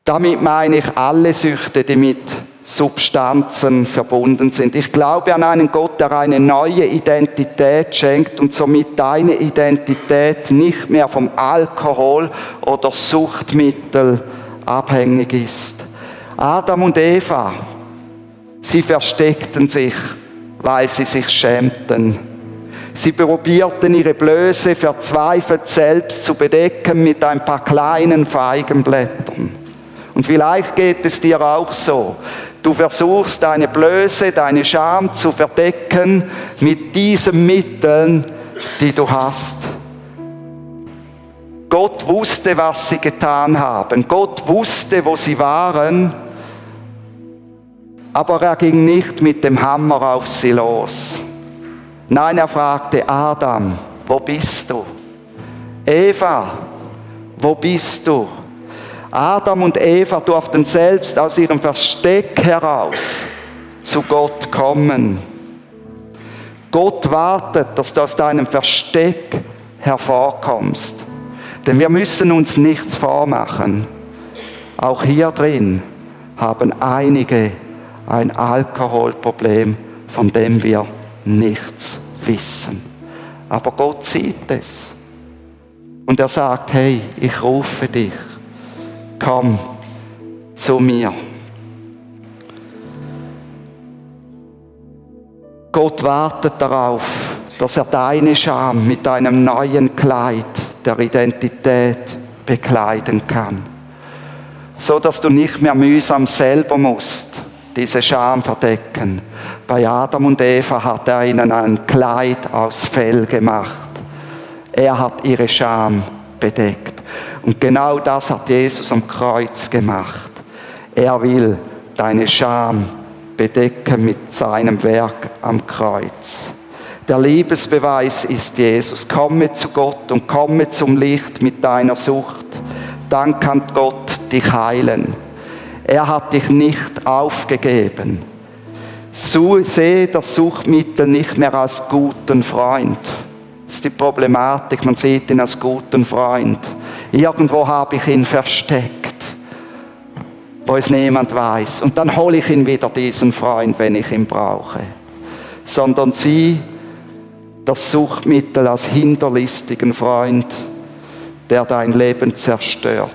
Damit 0.04 0.42
meine 0.42 0.76
ich 0.76 0.84
alle 0.96 1.32
Süchte, 1.32 1.84
die 1.84 1.96
mit 1.96 2.18
Substanzen 2.62 3.86
verbunden 3.86 4.52
sind. 4.52 4.74
Ich 4.74 4.92
glaube 4.92 5.34
an 5.34 5.42
einen 5.42 5.72
Gott, 5.72 5.98
der 6.00 6.12
eine 6.12 6.38
neue 6.38 6.84
Identität 6.84 7.96
schenkt 7.96 8.38
und 8.40 8.52
somit 8.52 8.98
deine 8.98 9.34
Identität 9.34 10.50
nicht 10.50 10.90
mehr 10.90 11.08
vom 11.08 11.30
Alkohol 11.36 12.30
oder 12.66 12.90
Suchtmittel 12.92 14.22
abhängig 14.66 15.32
ist. 15.32 15.76
Adam 16.36 16.82
und 16.82 16.98
Eva, 16.98 17.52
sie 18.68 18.82
versteckten 18.82 19.68
sich, 19.68 19.94
weil 20.58 20.88
sie 20.88 21.04
sich 21.04 21.28
schämten. 21.28 22.18
Sie 22.94 23.12
probierten 23.12 23.94
ihre 23.94 24.14
Blöße 24.14 24.74
verzweifelt 24.74 25.68
selbst 25.68 26.24
zu 26.24 26.34
bedecken 26.34 27.02
mit 27.02 27.22
ein 27.24 27.44
paar 27.44 27.64
kleinen 27.64 28.26
Feigenblättern. 28.26 29.50
Und 30.14 30.26
vielleicht 30.26 30.74
geht 30.74 31.06
es 31.06 31.20
dir 31.20 31.40
auch 31.40 31.72
so. 31.72 32.16
Du 32.62 32.74
versuchst 32.74 33.42
deine 33.42 33.68
Blöße, 33.68 34.32
deine 34.32 34.64
Scham 34.64 35.14
zu 35.14 35.30
verdecken 35.30 36.24
mit 36.60 36.94
diesen 36.94 37.46
Mitteln, 37.46 38.24
die 38.80 38.92
du 38.92 39.08
hast. 39.08 39.56
Gott 41.70 42.06
wusste, 42.06 42.56
was 42.56 42.88
sie 42.88 42.98
getan 42.98 43.58
haben. 43.58 44.06
Gott 44.08 44.46
wusste, 44.48 45.04
wo 45.04 45.14
sie 45.14 45.38
waren. 45.38 46.27
Aber 48.18 48.42
er 48.42 48.56
ging 48.56 48.84
nicht 48.84 49.22
mit 49.22 49.44
dem 49.44 49.62
Hammer 49.62 50.02
auf 50.02 50.26
sie 50.26 50.50
los. 50.50 51.20
Nein, 52.08 52.38
er 52.38 52.48
fragte 52.48 53.08
Adam, 53.08 53.78
wo 54.08 54.18
bist 54.18 54.68
du? 54.68 54.84
Eva, 55.86 56.50
wo 57.36 57.54
bist 57.54 58.04
du? 58.04 58.26
Adam 59.08 59.62
und 59.62 59.80
Eva 59.80 60.18
durften 60.18 60.64
selbst 60.64 61.16
aus 61.16 61.38
ihrem 61.38 61.60
Versteck 61.60 62.42
heraus 62.42 63.20
zu 63.84 64.02
Gott 64.02 64.50
kommen. 64.50 65.16
Gott 66.72 67.08
wartet, 67.12 67.68
dass 67.76 67.92
du 67.92 68.00
aus 68.00 68.16
deinem 68.16 68.48
Versteck 68.48 69.40
hervorkommst. 69.78 71.04
Denn 71.64 71.78
wir 71.78 71.88
müssen 71.88 72.32
uns 72.32 72.56
nichts 72.56 72.96
vormachen. 72.96 73.86
Auch 74.76 75.04
hier 75.04 75.30
drin 75.30 75.84
haben 76.36 76.72
einige 76.80 77.52
ein 78.08 78.30
Alkoholproblem, 78.30 79.76
von 80.08 80.28
dem 80.28 80.62
wir 80.62 80.86
nichts 81.24 81.98
wissen. 82.24 82.82
Aber 83.48 83.70
Gott 83.72 84.04
sieht 84.04 84.50
es. 84.50 84.92
Und 86.06 86.18
er 86.18 86.28
sagt, 86.28 86.72
hey, 86.72 87.00
ich 87.20 87.42
rufe 87.42 87.86
dich 87.86 88.12
komm 89.18 89.58
zu 90.54 90.78
mir. 90.78 91.12
Gott 95.70 96.02
wartet 96.02 96.54
darauf, 96.58 97.38
dass 97.58 97.76
er 97.76 97.84
deine 97.84 98.34
Scham 98.34 98.86
mit 98.86 99.06
einem 99.06 99.44
neuen 99.44 99.94
Kleid 99.94 100.44
der 100.84 100.98
Identität 100.98 102.16
bekleiden 102.46 103.26
kann. 103.26 103.62
So 104.78 104.98
dass 104.98 105.20
du 105.20 105.28
nicht 105.28 105.60
mehr 105.60 105.74
mühsam 105.74 106.24
selber 106.24 106.78
musst 106.78 107.37
diese 107.76 108.02
Scham 108.02 108.42
verdecken. 108.42 109.22
Bei 109.66 109.88
Adam 109.88 110.26
und 110.26 110.40
Eva 110.40 110.82
hat 110.82 111.08
er 111.08 111.24
ihnen 111.24 111.52
ein 111.52 111.86
Kleid 111.86 112.52
aus 112.52 112.84
Fell 112.84 113.26
gemacht. 113.26 113.88
Er 114.72 114.98
hat 114.98 115.24
ihre 115.24 115.48
Scham 115.48 116.02
bedeckt. 116.38 117.02
Und 117.42 117.60
genau 117.60 117.98
das 117.98 118.30
hat 118.30 118.48
Jesus 118.48 118.90
am 118.92 119.06
Kreuz 119.06 119.70
gemacht. 119.70 120.30
Er 120.94 121.20
will 121.22 121.58
deine 121.96 122.26
Scham 122.26 122.84
bedecken 123.36 124.04
mit 124.04 124.32
seinem 124.32 124.82
Werk 124.82 125.30
am 125.42 125.66
Kreuz. 125.66 126.50
Der 127.08 127.18
Liebesbeweis 127.18 128.26
ist 128.26 128.58
Jesus. 128.58 129.08
Komme 129.08 129.52
zu 129.52 129.68
Gott 129.68 130.12
und 130.12 130.26
komme 130.26 130.68
zum 130.68 130.96
Licht 130.98 131.40
mit 131.40 131.64
deiner 131.64 131.96
Sucht. 131.96 132.60
Dann 133.08 133.40
kann 133.40 133.62
Gott 133.72 134.20
dich 134.30 134.52
heilen. 134.52 135.14
Er 135.88 136.06
hat 136.06 136.34
dich 136.34 136.50
nicht 136.50 137.06
aufgegeben. 137.06 138.22
Sehe 139.10 140.06
das 140.06 140.34
Suchtmittel 140.34 141.06
nicht 141.06 141.38
mehr 141.38 141.54
als 141.54 141.82
guten 141.88 142.42
Freund. 142.42 142.98
Das 143.66 143.76
ist 143.76 143.84
die 143.84 143.90
Problematik. 143.90 144.84
Man 144.84 144.96
sieht 144.96 145.30
ihn 145.30 145.40
als 145.40 145.58
guten 145.58 146.04
Freund. 146.04 146.58
Irgendwo 147.10 147.66
habe 147.66 147.96
ich 147.96 148.06
ihn 148.06 148.26
versteckt, 148.26 149.14
wo 150.66 150.76
es 150.76 150.90
niemand 150.90 151.34
weiß. 151.34 151.80
Und 151.80 151.96
dann 151.96 152.14
hole 152.14 152.36
ich 152.36 152.50
ihn 152.50 152.66
wieder, 152.66 152.90
diesen 152.90 153.32
Freund, 153.32 153.78
wenn 153.78 153.94
ich 153.94 154.12
ihn 154.12 154.26
brauche. 154.26 154.80
Sondern 155.64 156.12
sieh 156.12 156.58
das 157.64 157.90
Suchtmittel 157.90 158.68
als 158.68 158.84
hinterlistigen 158.84 159.94
Freund, 159.94 160.48
der 161.48 161.64
dein 161.64 161.94
Leben 161.94 162.36
zerstört. 162.36 163.08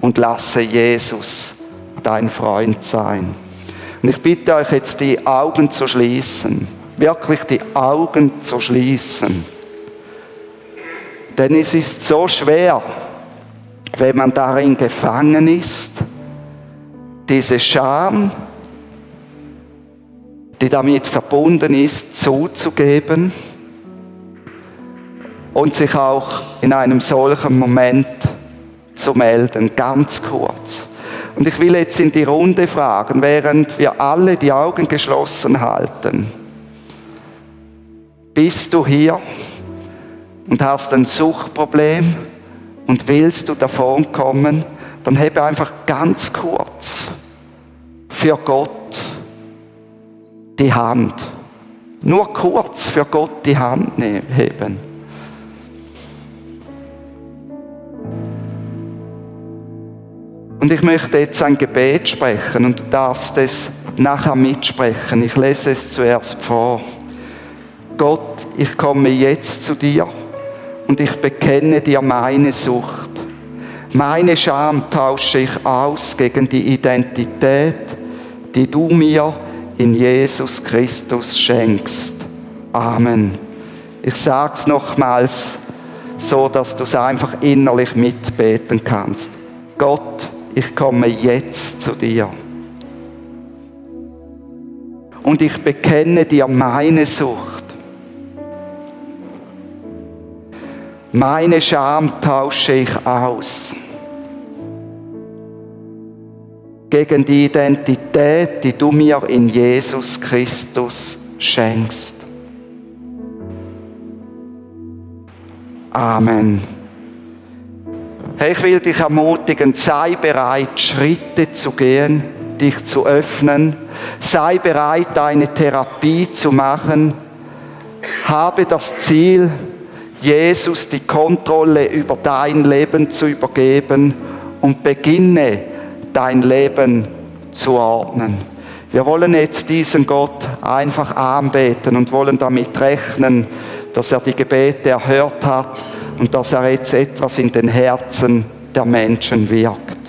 Und 0.00 0.18
lasse 0.18 0.62
Jesus 0.62 1.59
dein 2.00 2.28
Freund 2.28 2.82
sein. 2.84 3.34
Und 4.02 4.08
ich 4.08 4.20
bitte 4.22 4.54
euch 4.54 4.72
jetzt, 4.72 5.00
die 5.00 5.26
Augen 5.26 5.70
zu 5.70 5.86
schließen. 5.86 6.66
Wirklich 6.96 7.42
die 7.44 7.60
Augen 7.74 8.42
zu 8.42 8.60
schließen. 8.60 9.44
Denn 11.36 11.54
es 11.54 11.74
ist 11.74 12.04
so 12.04 12.28
schwer, 12.28 12.82
wenn 13.96 14.16
man 14.16 14.32
darin 14.32 14.76
gefangen 14.76 15.48
ist, 15.48 15.92
diese 17.28 17.58
Scham, 17.58 18.30
die 20.60 20.68
damit 20.68 21.06
verbunden 21.06 21.72
ist, 21.72 22.16
zuzugeben 22.16 23.32
und 25.54 25.74
sich 25.74 25.94
auch 25.94 26.42
in 26.60 26.72
einem 26.72 27.00
solchen 27.00 27.58
Moment 27.58 28.06
zu 28.94 29.14
melden, 29.14 29.74
ganz 29.74 30.20
kurz. 30.22 30.89
Und 31.36 31.46
ich 31.46 31.58
will 31.58 31.74
jetzt 31.74 32.00
in 32.00 32.12
die 32.12 32.24
Runde 32.24 32.66
fragen, 32.66 33.22
während 33.22 33.78
wir 33.78 34.00
alle 34.00 34.36
die 34.36 34.52
Augen 34.52 34.86
geschlossen 34.86 35.60
halten. 35.60 36.26
Bist 38.34 38.72
du 38.72 38.86
hier 38.86 39.18
und 40.48 40.62
hast 40.62 40.92
ein 40.92 41.04
Suchtproblem 41.04 42.16
und 42.86 43.06
willst 43.08 43.48
du 43.48 43.54
davon 43.54 44.10
kommen, 44.12 44.64
dann 45.04 45.16
hebe 45.16 45.42
einfach 45.42 45.72
ganz 45.86 46.32
kurz 46.32 47.08
für 48.08 48.36
Gott 48.36 48.98
die 50.58 50.72
Hand. 50.72 51.14
Nur 52.02 52.32
kurz 52.32 52.88
für 52.88 53.04
Gott 53.04 53.46
die 53.46 53.56
Hand 53.56 53.92
heben. 53.98 54.89
Und 60.60 60.70
ich 60.70 60.82
möchte 60.82 61.18
jetzt 61.18 61.42
ein 61.42 61.56
Gebet 61.56 62.06
sprechen 62.06 62.66
und 62.66 62.78
du 62.78 62.84
darfst 62.84 63.38
es 63.38 63.68
nachher 63.96 64.36
mitsprechen. 64.36 65.24
Ich 65.24 65.34
lese 65.34 65.70
es 65.70 65.90
zuerst 65.90 66.34
vor. 66.42 66.82
Gott, 67.96 68.46
ich 68.58 68.76
komme 68.76 69.08
jetzt 69.08 69.64
zu 69.64 69.74
dir 69.74 70.06
und 70.86 71.00
ich 71.00 71.16
bekenne 71.16 71.80
dir 71.80 72.02
meine 72.02 72.52
Sucht. 72.52 73.10
Meine 73.94 74.36
Scham 74.36 74.88
tausche 74.90 75.38
ich 75.38 75.66
aus 75.66 76.14
gegen 76.16 76.48
die 76.48 76.74
Identität, 76.74 77.96
die 78.54 78.70
du 78.70 78.88
mir 78.88 79.34
in 79.78 79.94
Jesus 79.94 80.62
Christus 80.62 81.38
schenkst. 81.38 82.14
Amen. 82.72 83.32
Ich 84.02 84.14
sage 84.14 84.52
es 84.54 84.66
nochmals 84.66 85.58
so, 86.18 86.48
dass 86.48 86.76
du 86.76 86.84
es 86.84 86.94
einfach 86.94 87.40
innerlich 87.40 87.96
mitbeten 87.96 88.84
kannst. 88.84 89.30
Gott, 89.78 90.28
ich 90.54 90.74
komme 90.74 91.06
jetzt 91.06 91.82
zu 91.82 91.92
dir. 91.92 92.30
Und 95.22 95.42
ich 95.42 95.62
bekenne 95.62 96.24
dir 96.24 96.48
meine 96.48 97.06
Sucht. 97.06 97.64
Meine 101.12 101.60
Scham 101.60 102.20
tausche 102.20 102.72
ich 102.72 103.06
aus 103.06 103.74
gegen 106.90 107.24
die 107.24 107.44
Identität, 107.46 108.64
die 108.64 108.72
du 108.72 108.90
mir 108.90 109.22
in 109.28 109.48
Jesus 109.48 110.20
Christus 110.20 111.16
schenkst. 111.38 112.16
Amen. 115.92 116.79
Hey, 118.42 118.52
ich 118.52 118.62
will 118.62 118.80
dich 118.80 118.98
ermutigen, 118.98 119.74
sei 119.74 120.16
bereit, 120.16 120.80
Schritte 120.80 121.52
zu 121.52 121.72
gehen, 121.72 122.24
dich 122.58 122.86
zu 122.86 123.06
öffnen. 123.06 123.76
Sei 124.18 124.58
bereit, 124.58 125.18
eine 125.18 125.52
Therapie 125.52 126.32
zu 126.32 126.50
machen. 126.50 127.12
Habe 128.24 128.64
das 128.64 128.96
Ziel, 129.00 129.50
Jesus 130.22 130.88
die 130.88 131.00
Kontrolle 131.00 131.88
über 131.88 132.16
dein 132.16 132.64
Leben 132.64 133.10
zu 133.10 133.26
übergeben 133.26 134.14
und 134.62 134.82
beginne 134.82 135.60
dein 136.10 136.40
Leben 136.40 137.06
zu 137.52 137.72
ordnen. 137.72 138.38
Wir 138.90 139.04
wollen 139.04 139.34
jetzt 139.34 139.68
diesen 139.68 140.06
Gott 140.06 140.48
einfach 140.62 141.14
anbeten 141.14 141.94
und 141.94 142.10
wollen 142.10 142.38
damit 142.38 142.80
rechnen, 142.80 143.46
dass 143.92 144.10
er 144.12 144.20
die 144.20 144.34
Gebete 144.34 144.88
erhört 144.88 145.44
hat 145.44 145.84
und 146.20 146.34
dass 146.34 146.52
er 146.52 146.70
jetzt 146.70 146.92
etwas 146.92 147.38
in 147.38 147.50
den 147.50 147.68
Herzen 147.68 148.44
der 148.74 148.84
Menschen 148.84 149.48
wirkt. 149.48 149.99